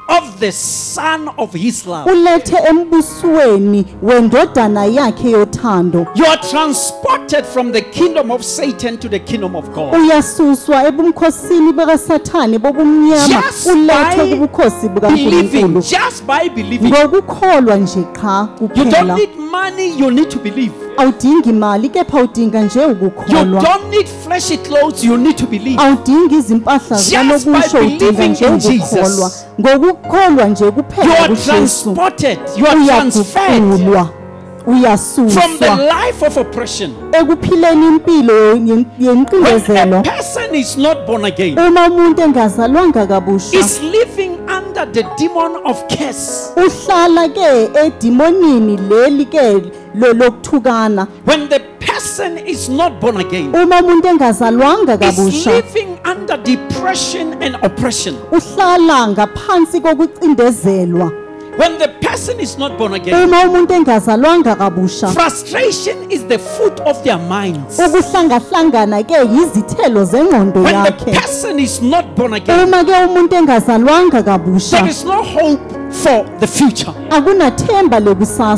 of 0.08 0.38
the 0.40 0.52
Son 0.52 1.28
of 1.38 1.52
His 1.52 1.86
love. 1.86 2.10
ulethe 2.12 2.56
embusweni 2.70 3.84
wendodana 4.02 4.84
yakhe 4.84 5.30
yothando 5.30 6.06
You 6.14 6.24
are 6.26 6.36
transported 6.50 7.44
from 7.44 7.72
the 7.72 7.80
kingdom 7.82 8.30
of 8.30 8.44
Satan 8.44 8.98
to 8.98 9.08
the 9.08 9.18
kingdom 9.18 9.56
of 9.56 9.64
God. 9.74 9.94
uyasuswa 9.94 10.84
ebumkhosini 10.88 11.72
bekasathane 11.72 12.58
bobumnyama 12.58 13.28
Just 13.42 13.66
ulethwe 13.66 14.24
by 14.24 14.30
kubukhosi 14.30 14.88
bukaNkulunkulu 14.88 15.80
just 15.80 16.24
by 16.26 16.48
believing. 16.48 16.88
ngokukholwa 16.92 17.76
nje 17.76 18.02
qha 18.12 18.48
You 18.76 18.84
don't 18.84 19.14
need 19.18 19.36
money, 19.38 19.88
you 19.98 20.10
need 20.10 20.30
to 20.30 20.38
believe. 20.38 20.72
Awudingi 20.96 21.50
imali 21.50 21.88
kepha 21.88 22.20
udinga 22.22 22.60
nje 22.62 22.80
You 22.80 22.90
ukukholwa 22.90 23.62
don't 23.62 23.90
need 23.90 24.06
fleshy 24.24 24.56
clothes, 24.56 25.04
you 25.04 25.16
need 25.16 25.36
to 25.36 25.46
believe. 25.46 25.80
awudingi 25.82 26.34
izimpahla 26.36 26.96
Just 26.96 27.10
by 27.46 27.78
udinga 27.78 27.80
believing 27.98 28.28
nje 28.28 28.44
in 28.46 28.54
ukukholwa 28.54 29.30
Jesus. 29.30 29.46
ngokukholwa 29.60 30.44
nje 30.44 30.64
You 30.64 30.72
kuphela 30.72 31.18
are 31.18 31.28
kuJesu 31.28 31.50
transported, 31.50 32.38
you 32.56 32.66
are 32.66 32.84
transferred 32.86 33.62
uyaguqulwa 33.62 34.04
from 34.64 34.78
the 34.80 34.86
uyasuswa 34.86 35.76
life 35.76 36.26
of 36.26 36.36
oppression. 36.36 36.90
ekuphileni 37.12 37.86
impilo 37.86 38.52
yen- 38.52 38.86
When 39.68 39.92
a 39.94 40.02
person 40.02 40.54
is 40.54 40.76
not 40.76 41.06
born 41.06 41.24
again, 41.24 41.58
uma 41.58 41.86
umuntu 41.88 42.22
engazalwanga 42.22 43.06
kabusha 43.06 43.58
is 43.58 43.80
living 43.82 44.30
under 44.58 44.92
the 44.92 45.02
demon 45.18 45.52
of 45.64 45.82
curse. 45.88 46.50
uhlala 46.56 47.28
ke 47.28 47.70
edimonini 47.86 48.76
leli 48.88 49.24
ke 49.24 49.62
lo- 49.96 51.06
When 51.24 51.48
the 51.48 51.60
person 51.80 52.38
is 52.38 52.68
not 52.68 53.00
born 53.00 53.16
again, 53.18 53.54
uma 53.54 53.80
umuntu 53.82 54.08
engazalwanga 54.08 54.94
is 54.94 55.00
kabusha 55.16 55.50
living 55.50 55.98
under 56.04 56.36
depression 56.36 57.34
and 57.42 57.56
oppression. 57.62 58.14
uhlala 58.32 59.08
ngaphansi 59.08 59.80
kokucindezelwa 59.80 61.12
When 61.58 61.78
the 61.78 61.88
person 62.02 62.38
is 62.38 62.58
not 62.58 62.76
born 62.76 62.92
again, 62.94 63.14
uma 63.28 63.44
umuntu 63.44 63.72
engazalwanga 63.72 64.56
kabusha 64.56 65.08
frustration 65.12 66.10
is 66.10 66.22
the 66.24 66.38
fruit 66.38 66.80
of 66.80 67.02
their 67.02 67.18
minds. 67.18 67.78
ukuhlangahlangana 67.80 69.02
ke 69.02 69.14
yizithelo 69.24 70.04
zengqondo 70.04 70.62
When 70.62 70.82
the 70.84 70.92
person 71.12 71.58
is 71.58 71.80
not 71.80 72.14
born 72.14 72.34
again, 72.34 72.68
uma 72.68 72.84
ke 72.84 72.92
umuntu 73.08 73.34
engazalwanga 73.36 74.22
kabusha 74.22 74.78
there 74.80 74.88
is 74.90 75.04
no 75.04 75.22
hope 75.22 75.60
for 75.90 76.24
the 76.40 76.46
future. 76.46 76.92
akunathemba 77.10 78.00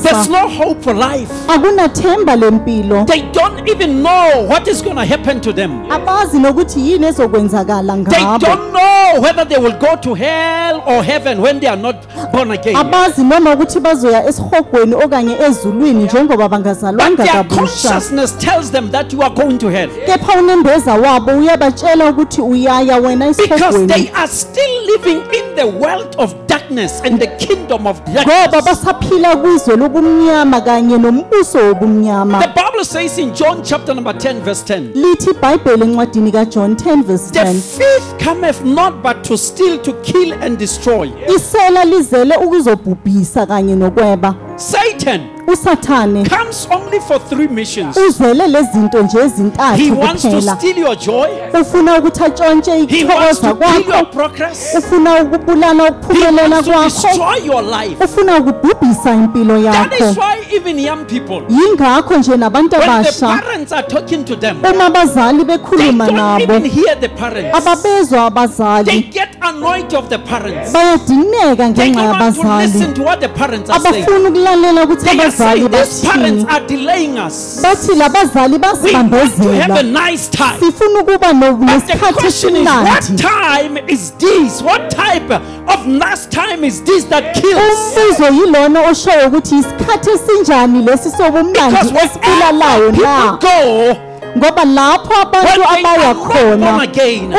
There's 0.03 0.29
no 0.29 0.49
hope 0.49 0.83
for 0.83 0.95
life. 0.95 1.31
akunathemba 1.49 2.37
lempilo 2.37 3.05
They 3.07 3.23
don't 3.33 3.69
even 3.69 4.03
know 4.03 4.47
what 4.49 4.67
is 4.69 4.83
going 4.83 4.97
to 4.97 5.05
happen 5.05 5.41
to 5.43 5.53
them. 5.53 5.91
abazi 5.91 6.39
nokuthi 6.39 6.81
yini 6.93 7.07
ezokwenzakala 7.07 7.95
They 8.05 8.23
ngabo 8.23 8.39
don't 8.47 8.73
know 8.73 9.21
whether 9.21 9.45
they 9.45 9.59
will 9.59 9.79
go 9.79 9.97
to 9.97 10.15
hell 10.15 10.83
or 10.87 11.03
heaven 11.05 11.41
when 11.41 11.61
they 11.61 11.69
are 11.69 11.77
not 11.81 11.97
born 12.33 12.51
again. 12.51 12.77
abazi 12.77 13.23
noma 13.25 13.53
ukuthi 13.55 13.81
bazoya 13.81 14.27
esihogweni 14.29 14.95
okanye 14.95 15.37
ezulwini 15.49 16.05
njengoba 16.05 16.49
But 16.49 16.51
bangazalwanga 16.51 17.25
their 17.25 17.33
kabusha 17.45 17.57
consciousness 17.89 18.39
tells 18.39 18.71
them 18.71 18.91
that 18.91 19.13
you 19.13 19.23
are 19.23 19.35
going 19.35 19.59
to 19.59 19.69
hell. 19.69 19.91
kepha 20.07 20.39
unembeza 20.39 20.95
wabo 20.95 21.33
uyabatshela 21.33 22.11
ukuthi 22.11 22.41
uyaya 22.41 22.97
wena 22.97 23.27
Because 23.29 23.43
esihogweni 23.55 23.87
they 23.93 24.11
are 24.15 24.29
still 24.29 24.83
living 24.87 25.21
in 25.33 25.55
the 25.57 25.65
world 25.67 26.15
of 26.19 26.35
darkness 26.47 27.01
and 27.05 27.21
the 27.21 27.28
kingdom 27.37 27.87
of 27.87 28.01
ngoba 28.01 28.25
darkness. 28.25 28.65
basaphila 28.65 29.37
kwizwe 29.37 29.77
lobumnyama 29.77 30.61
kanye 30.61 30.99
nombuso 30.99 31.59
wobumnyama 31.59 32.39
The 32.41 32.49
Bible 32.63 32.85
says 32.85 33.19
in 33.19 33.33
John 33.35 33.63
chapter 33.63 33.95
number 33.95 34.15
10, 34.15 34.41
verse 34.45 34.75
10. 34.75 34.91
lithi 34.95 35.31
ibhayibheli 35.31 35.83
encwadini 35.85 36.33
kaJohn 36.33 36.73
10 36.75 37.03
verse 37.03 37.31
The 37.33 37.41
10 37.41 37.53
thief 37.61 38.27
cometh 38.29 38.65
not 38.65 38.95
but 39.03 39.23
to 39.25 39.37
steal, 39.39 39.79
to 39.79 39.93
kill, 39.93 40.33
and 40.43 40.59
destroy. 40.59 41.11
isela 41.37 41.85
lizele 41.85 42.37
ukuzobhubhisa 42.37 43.47
kanye 43.47 43.77
nokweba 43.77 44.35
Satan 44.57 45.21
usathane 45.53 46.25
comes 46.29 46.69
only 46.71 47.01
for 47.01 47.19
three 47.29 47.49
missions. 47.49 47.97
uzele 47.97 48.47
lezinto 48.47 49.03
nje 49.03 49.19
He 49.19 49.25
ezintathu 49.25 50.01
wants 50.01 50.23
to 50.23 50.29
kuphela 50.29 50.57
steal 50.57 50.79
your 50.79 50.97
joy. 50.97 51.29
ufuna 51.61 51.99
ukuthi 51.99 52.25
atshontshe 52.25 52.87
He 52.87 53.05
wants 53.05 53.41
to 53.41 53.47
kill 53.47 53.57
kwakho 53.57 53.91
your 53.97 54.11
progress. 54.11 54.75
ufuna 54.79 55.23
ukubulala 55.23 55.83
He 55.85 55.91
ukuphumelela 55.91 56.57
wants 56.57 56.67
to 56.69 56.73
kwakho 56.73 57.09
destroy 57.09 57.47
your 57.47 57.63
life. 57.63 58.05
ufuna 58.05 58.37
ukubhubhisa 58.39 59.15
impilo 59.15 59.63
That 59.63 59.93
yakho 59.93 60.21
why 60.21 60.57
even 60.57 60.79
young 60.79 61.05
people, 61.05 61.43
yingakho 61.49 62.17
nje 62.17 62.37
nabantu 62.37 62.77
when 62.77 62.87
the 62.87 62.93
abasha 63.09 63.41
parents 63.41 63.73
are 63.73 63.87
talking 63.89 64.25
to 64.25 64.37
them, 64.37 64.59
uma 64.75 64.85
abazali 64.87 65.45
they 65.45 65.59
bekhuluma 65.59 66.07
don't 66.07 66.17
nabo 66.17 66.43
even 66.43 66.65
hear 66.65 67.01
the 67.01 67.09
parents. 67.09 67.59
ababezwa 67.59 68.19
They 68.19 68.27
abazali 68.27 69.01
get 69.13 69.29
annoyed 69.41 69.95
of 69.95 70.09
the 70.09 70.19
parents. 70.19 70.73
bayadineka 70.73 71.57
They 71.57 71.91
ngenxa 71.91 71.95
don't 71.95 71.97
want 72.21 72.35
to 72.37 72.43
yabazali 72.43 72.67
listen 72.73 72.95
to 72.95 73.03
what 73.03 73.21
the 73.21 73.29
parents 73.29 73.71
are 73.71 73.81
saying. 73.81 74.05
abafuna 74.05 74.29
ukulalela 74.29 74.85
ukuthi 74.85 75.05
They 75.05 75.11
are 75.13 75.21
abazali 75.21 75.38
saying 75.39 75.69
these 75.71 76.05
parents 76.05 76.45
are 76.49 76.67
delaying 76.67 77.19
us. 77.19 77.61
bathi 77.63 77.95
labazali 77.95 78.55
We 78.55 78.59
want 78.59 78.83
to 78.83 78.89
have 78.89 79.07
a 79.07 79.09
basibambezela 79.09 79.83
nice 79.83 80.29
time. 80.31 80.59
sifuna 80.61 81.01
ukuba 81.01 81.33
But 81.33 81.59
the 81.59 81.65
nesikhathi 81.67 82.13
question 82.15 82.57
is, 82.57 82.65
what 82.67 83.03
esimnandi 83.03 83.23
time 83.23 83.79
is 83.89 84.11
this? 84.19 84.63
What 84.63 84.91
type 84.91 85.31
of 85.69 85.87
nice 85.87 86.27
time 86.27 86.65
is 86.65 86.83
this 86.83 87.05
that 87.05 87.35
kills? 87.35 87.97
umbuzo 87.97 88.41
yilona 88.45 88.81
oshoyo 88.91 89.27
ukuthi 89.29 89.55
isikhathi 89.59 90.11
esinjani 90.11 90.83
lesi 90.83 91.11
Because 91.11 91.25
sobumnandi 91.25 91.77
esibulalayo 92.05 92.93
na 92.93 93.33
people 93.39 93.49
go, 93.49 93.97
ngoba 94.39 94.65
lapho 94.65 95.15
abantu 95.23 95.63
abaya 95.69 96.15
khona 96.15 96.89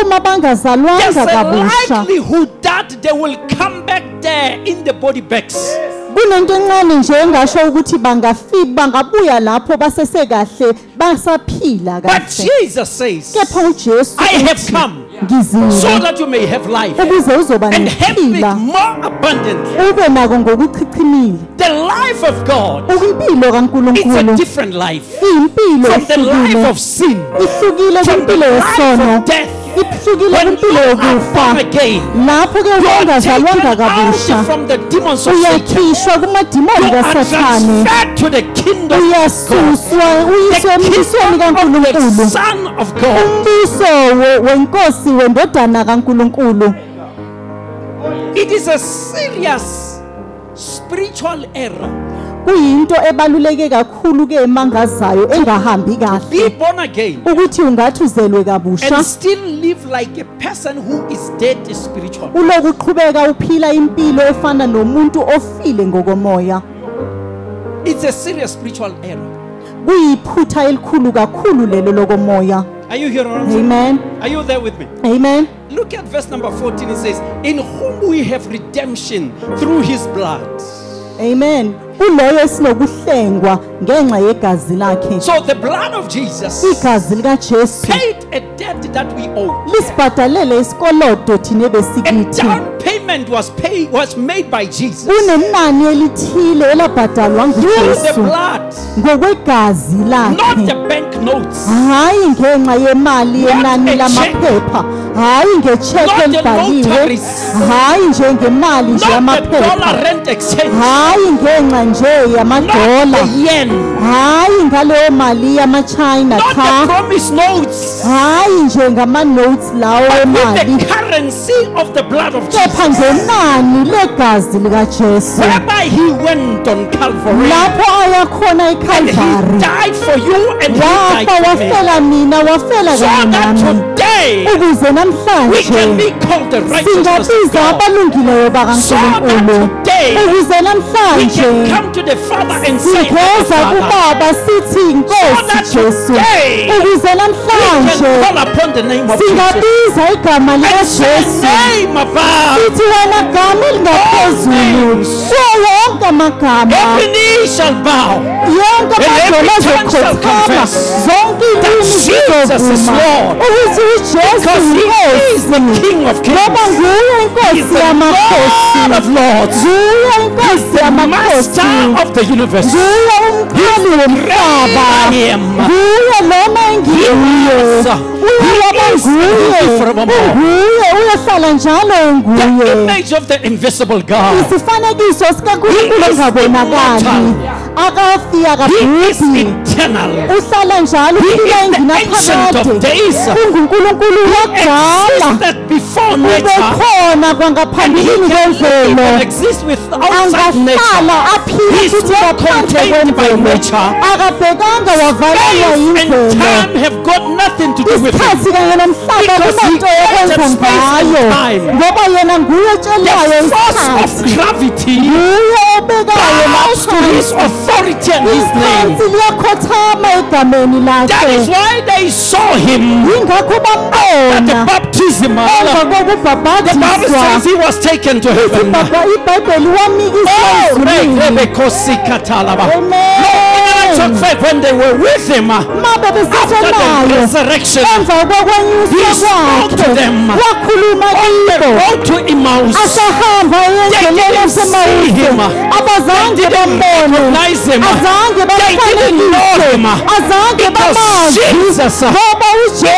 uma 0.06 0.20
bangazalwanga 0.20 1.26
kabusha 1.26 2.06
that 2.62 2.90
they 3.02 3.12
will 3.14 3.38
come 3.58 3.86
back 3.86 4.04
there 4.22 4.60
in 4.66 4.84
the 4.84 4.94
body 4.94 5.22
bags. 5.22 5.56
Kunento 6.22 6.54
encane 6.56 6.96
nje 6.96 7.14
engasho 7.14 7.60
ukuthi 7.68 7.98
bangafika 7.98 8.66
bangabuya 8.66 9.40
lapho 9.40 9.78
basesekahle 9.78 10.74
basaphila 10.98 12.02
But 12.02 12.12
kahle. 12.12 12.50
Jesus 12.62 12.90
says, 12.98 13.34
kepha 13.34 13.60
ujesu 13.70 14.16
I 14.18 14.28
have 14.44 14.58
uthi, 14.60 14.72
come 14.74 15.06
so 15.72 16.00
that 16.00 16.18
you 16.20 16.28
may 16.28 16.46
have 16.46 16.66
life 16.70 16.96
ukuze 17.04 17.36
uzoba 17.38 17.68
and 17.74 17.90
have 17.90 18.18
it 18.18 18.42
more 18.58 19.00
abundantly. 19.04 19.90
ube 19.90 20.08
nako 20.10 20.40
ngokuchichimile 20.40 21.38
The 21.58 21.70
life 21.70 22.24
of 22.24 22.44
God 22.48 22.90
is 22.92 23.02
a 23.02 23.52
kankulunkulu 23.52 24.38
different 24.38 24.74
life. 24.74 25.06
Iyimpilo 25.22 25.92
from 25.92 26.06
the 26.06 26.18
life 26.18 26.50
ehlukile 26.58 26.70
of 26.70 26.80
sin, 26.80 27.18
ihlukile 27.40 28.04
from 28.04 28.20
the 28.26 28.26
kwimpilo 28.26 28.50
life 28.56 28.82
yesono. 28.82 29.18
of 29.18 29.26
death. 29.26 29.50
When 29.76 30.58
you 30.58 30.78
are 30.78 31.60
again, 31.60 32.02
lapho 32.26 32.60
ke 32.64 32.66
you 32.66 32.88
are 32.88 33.76
kabusha 33.76 34.44
from 34.46 34.68
the 34.68 34.78
demons 34.90 35.28
of 35.28 35.34
Satan. 35.36 35.62
uyakhishwa 35.62 36.14
kumadimoni 36.20 36.90
kasathane 36.92 38.16
to 38.16 38.30
the 38.30 38.42
kingdom 38.42 38.92
of 38.92 39.00
God. 39.00 39.10
uyasuswa 39.10 40.26
uyiswe 40.26 40.60
The 40.62 40.74
embusweni 40.74 41.26
of 41.26 41.38
the 41.38 41.46
kankulunkulu 41.46 42.30
Son 42.30 42.68
of 42.80 42.94
God. 42.94 43.26
umbuso 43.26 44.44
wenkosi 44.44 45.10
wendodana 45.10 45.86
kankulunkulu 45.86 46.74
It 48.36 48.52
is 48.52 48.68
a 48.68 48.78
serious 48.80 50.00
spiritual 50.56 51.46
error. 51.54 51.90
Kuyinto 52.52 52.96
ebaluleke 53.10 53.70
kakhulu 53.70 54.28
ke 54.28 54.36
emangazayo 54.36 55.30
engahambi 55.34 55.92
Be 55.98 56.06
kahle 56.06 56.50
born 56.60 56.80
again 56.80 57.20
ukuthi 57.32 57.62
ungathi 57.62 58.04
uzelwe 58.04 58.44
kabusha 58.44 58.96
and 58.96 59.06
still 59.06 59.40
live 59.46 59.86
like 60.00 60.22
a 60.22 60.26
person 60.26 60.78
who 60.78 61.08
is 61.14 61.32
dead 61.40 61.58
spiritually. 61.76 62.32
uloku 62.36 62.68
uqhubeka 62.68 63.32
uphila 63.32 63.74
impilo 63.74 64.28
efana 64.28 64.68
nomuntu 64.68 65.20
ofile 65.22 65.86
ngokomoya 65.86 66.62
It's 67.86 68.04
a 68.04 68.12
serious 68.12 68.54
spiritual 68.54 68.92
error. 69.04 69.38
kuyiphutha 69.86 70.64
elikhulu 70.70 71.12
kakhulu 71.12 71.68
lelo 71.68 71.92
lokomoya 71.92 72.64
Are 72.90 72.98
you 72.98 73.14
saying? 73.14 73.60
amen 73.60 74.00
Are 74.22 74.28
you 74.34 74.44
there 74.44 74.60
with 74.60 74.74
me? 74.80 74.88
amen 75.04 75.48
Look 75.72 75.94
at 75.94 76.04
verse 76.06 76.28
number 76.32 76.50
14. 76.52 76.90
It 76.90 76.98
says, 76.98 77.22
In 77.44 77.60
whom 77.60 78.10
we 78.10 78.24
have 78.24 78.48
redemption 78.48 79.32
through 79.60 79.82
his 79.84 80.08
blood. 80.08 80.42
Amen. 81.20 81.74
Uloyo 82.00 82.40
esinokuhlengwa 82.44 83.60
ngenxa 83.84 84.18
yegazi 84.20 84.76
lakhe. 84.76 85.22
So 85.22 85.32
the 85.42 85.56
blood 85.56 85.94
of 85.94 86.08
Jesus 86.08 86.64
igazi 86.64 87.16
likajesu 87.16 87.88
paid 87.88 88.16
a 88.32 88.40
debt 88.58 88.94
that 88.94 89.08
we 89.16 89.28
owe. 89.36 89.52
lisibhadalele 89.74 90.60
isikolodo 90.60 91.38
thina 91.38 91.64
A 91.64 91.68
ebesikithi. 91.68 92.42
down 92.42 92.62
payment 92.80 93.30
was 93.30 93.50
paid 93.52 93.92
was 93.92 94.16
made 94.18 94.50
by 94.52 94.66
Jesus. 94.66 95.08
Kunenani 95.08 95.86
elithile 95.86 96.72
elabhadalwa 96.72 97.48
through 97.54 97.64
the 97.64 97.82
ngujesu. 97.82 98.24
blood, 98.24 98.74
ngokwegazi 99.00 99.96
not 99.96 100.40
lakhe. 100.40 100.66
the 100.66 100.76
bank 100.88 101.16
notes, 101.22 101.68
hayi 101.68 102.30
ngenxa 102.30 102.76
yemali 102.76 103.42
Not 103.42 103.50
yenani 103.56 103.92
a 103.92 103.96
lamaphepha 103.96 104.84
hayi 105.20 105.58
ngecheke 105.58 106.24
elibhaliwe. 106.26 107.20
hayi 107.70 108.06
njengemali 108.10 108.92
nje 108.92 109.06
yamaphepha. 109.12 109.76
dollar 109.76 110.04
rent 110.04 110.28
exchange, 110.28 110.72
hayi 110.80 111.32
ngenxa 111.32 111.84
nje 111.84 112.38
yamadola. 112.38 113.18
hayi 114.12 114.64
ngaleyo 114.66 115.12
mali 115.12 115.56
yamachina 115.56 116.38
cha. 116.56 116.88
hayi 118.10 118.64
nje 118.66 118.92
ngama-notes 118.92 119.66
lawo 119.80 120.06
emali 120.24 120.72
with 120.72 120.80
the 120.80 120.86
currency 120.94 121.60
of 121.76 121.94
the 121.94 122.04
blood 122.04 122.36
of 122.36 122.44
kepha 122.50 122.88
Jesus, 122.88 123.00
ngenani 123.00 123.92
legazi 123.92 124.60
likajesu? 124.60 125.42
Whereby 125.42 125.84
he 125.90 126.12
went 126.26 126.68
on 126.68 126.90
Calvary. 126.92 127.50
Lapho 127.50 127.86
aya 128.02 128.26
khona 128.26 128.70
and 128.70 128.80
he 128.80 128.86
ekhalvari 128.86 129.60
died 129.60 129.96
for 129.96 130.18
you 130.18 130.42
and 130.64 130.76
he 130.76 130.82
wafa 130.82 131.26
died 131.26 131.28
for 131.28 131.42
me. 131.42 131.70
wafela 131.70 132.02
mina 132.02 132.38
wafela 132.38 132.98
kanye 132.98 133.32
nami. 133.32 133.62
today 133.62 134.48
ukuze 134.56 134.86
we 134.86 134.92
namhlanje 135.50 135.62
can 135.64 135.98
be 135.98 136.12
called 136.26 136.52
the 136.52 136.62
righteousness 136.62 137.08
of 137.08 137.28
singabiza 137.28 137.60
abalungileyo 137.70 138.50
bakankulunkulu 138.50 139.70
ukuze 140.26 140.56
we 140.56 140.62
namhlanje 140.62 141.42
can 141.42 141.70
come 141.76 141.92
to 141.92 142.02
the 142.04 142.16
Father 142.16 142.58
and 142.68 142.80
say, 142.82 142.92
singeza 142.92 143.56
kubaba 143.70 144.34
sithi 144.34 144.80
that 145.48 145.66
jesu. 145.74 146.14
ukuze 146.80 147.16
namhlanje 147.16 148.06
upon 148.44 148.74
the 148.74 148.84
name 148.84 149.10
of 149.10 149.20
Jesus. 149.20 149.28
singabiza 149.28 150.14
igama 150.14 150.58
likajesu. 150.58 151.42
name 151.42 152.02
above 152.02 152.56
sithi 152.56 152.84
wena 152.84 153.22
gama 153.34 153.66
elingaphezulu 153.70 155.06
kuwo 155.30 155.50
wonke 155.66 156.06
amagama. 156.06 156.72
Every 156.78 157.08
knee 157.14 157.48
shall 157.58 157.74
bow. 157.74 158.12
Yonke 158.60 158.96
amadolo 159.06 159.52
azokhothama 159.58 160.66
zonke 161.06 161.46
ilimi 161.54 161.84
zizovuma. 162.46 162.98
Ukuthi 163.46 163.82
ujesu 163.96 164.50
he 165.00 165.36
is 165.36 165.44
the 165.46 165.60
King 165.82 166.06
of 166.10 166.18
kings. 166.24 166.38
He 167.52 167.60
is 167.60 167.70
the 167.70 167.94
Lord 167.94 168.92
of 168.98 169.06
lords. 169.08 169.58
Nguye 169.64 170.16
inkosi 170.26 170.78
the 170.80 171.08
master 171.08 171.72
of 172.02 172.14
the 172.14 172.24
universe. 172.26 172.68
Nguye 172.68 173.18
umkhali 173.30 173.90
womhlaba 174.02 174.86
I 175.12 175.32
am 175.34 175.42
nguye 175.54 176.20
noma 176.22 176.60
engiyo 176.74 177.14
He 178.20 178.94
is 178.96 179.06
nguye 179.06 179.62
be 179.62 179.78
forevermore. 179.78 180.32
unguye 180.34 180.90
uyohlala 181.00 181.54
njalo 181.54 181.96
the 182.38 182.72
image 182.82 183.12
of 183.14 183.28
the 183.28 183.38
invisible 183.48 184.02
God. 184.02 184.46
Isifanekiso 184.46 185.26
sikankulunkulu 185.38 186.04
He 186.06 186.12
is 186.12 186.20
immortal. 186.46 187.24
akafi 187.76 188.38
he 188.38 188.42
is 188.42 188.48
akabhubhi 188.48 189.48
uhlala 190.38 190.82
njalo 190.82 191.20
He 191.20 191.28
uphila 191.28 191.60
is 191.66 191.72
the 191.72 191.94
ancient 191.94 192.56
of 192.56 192.68
enginaphakade 192.68 192.80
days. 192.80 193.18
ungunkulunkulu 193.46 194.20
nature 196.18 196.42
ubekhona 196.42 197.14
and 197.14 197.26
he 197.26 197.34
kwangaphambilini 197.36 198.28
can 198.30 198.54
kwemvelo. 198.54 199.20
angahlala 199.92 200.52
nature. 200.54 201.14
aphile 201.36 201.78
He 201.82 201.90
futhi 201.90 202.12
not 202.12 202.42
ngaphandle 202.42 202.80
by 202.80 202.90
kwemvelo 202.90 203.38
nature. 203.38 203.78
akabhekanga 204.14 204.92
wavalelwa 204.92 205.70
Space 205.90 206.36
time 206.36 206.84
have 206.84 206.98
got 207.04 207.24
nothing 207.42 207.74
to 207.76 207.84
do 207.84 207.92
with 208.04 208.14
him. 208.14 208.22
isikhathi 208.22 208.52
kanye 208.52 208.76
nomhlaba 208.76 209.34
kunanto 209.46 209.88
yokwenza 209.88 210.36
created 210.36 210.52
space 210.58 210.86
and 211.00 211.08
ngayo. 211.10 211.30
time. 211.30 211.64
ngoba 211.76 212.04
yena 212.18 212.40
nguye 212.40 212.72
otshelayo 212.74 213.40
of 213.40 213.46
isikhathi. 213.46 214.36
gravity. 214.36 214.96
Nguye 215.02 215.62
obekayo 215.78 216.46
bows 216.54 216.86
to 216.86 216.96
his 217.16 217.32
laphansi 217.32 217.69
authority 217.80 218.12
his 218.12 218.44
name. 218.56 218.98
That 221.08 221.30
is 221.30 221.48
why 221.50 221.82
they 221.86 222.10
saw 222.12 222.56
him 222.56 223.06
at 224.38 224.46
the 224.46 224.54
baptism. 224.66 225.38
The 226.74 226.80
Bible 226.80 227.08
says 227.34 227.44
he 227.46 227.54
was 227.56 227.80
taken 227.80 228.22
to 228.22 228.30
heaven. 228.34 228.72
Ibhaba- 228.72 229.06
ibhayibheli 229.16 229.68
wamikiswa 229.68 230.32
Oh, 232.70 232.78
Amen. 232.78 233.24
In 234.06 234.16
fact, 234.16 234.42
when 234.42 234.62
they 234.62 234.74
were 234.74 234.96
with 234.98 235.26
him, 235.30 235.50
after 235.52 236.62
the 237.10 237.16
resurrection, 237.22 237.84
He 238.92 238.98
spoke 239.16 239.74
to 239.82 239.88
them. 239.96 240.30
on 241.26 241.34
the 241.50 241.58
road 241.80 242.00
to 242.06 242.16
Emmaus, 242.34 242.76
They 243.90 244.12
didn't 244.16 244.50
see 244.50 245.12
him. 245.20 245.38
They 246.36 246.46
didn't 246.50 246.80
recognize 246.80 247.64
him. 247.66 247.82
They 248.60 248.76
didn't 248.78 249.32
know 249.32 249.54
him. 249.72 249.84
Because 250.58 250.98
Jesus, 251.36 252.04
uh, 252.04 252.12
the 252.82 252.94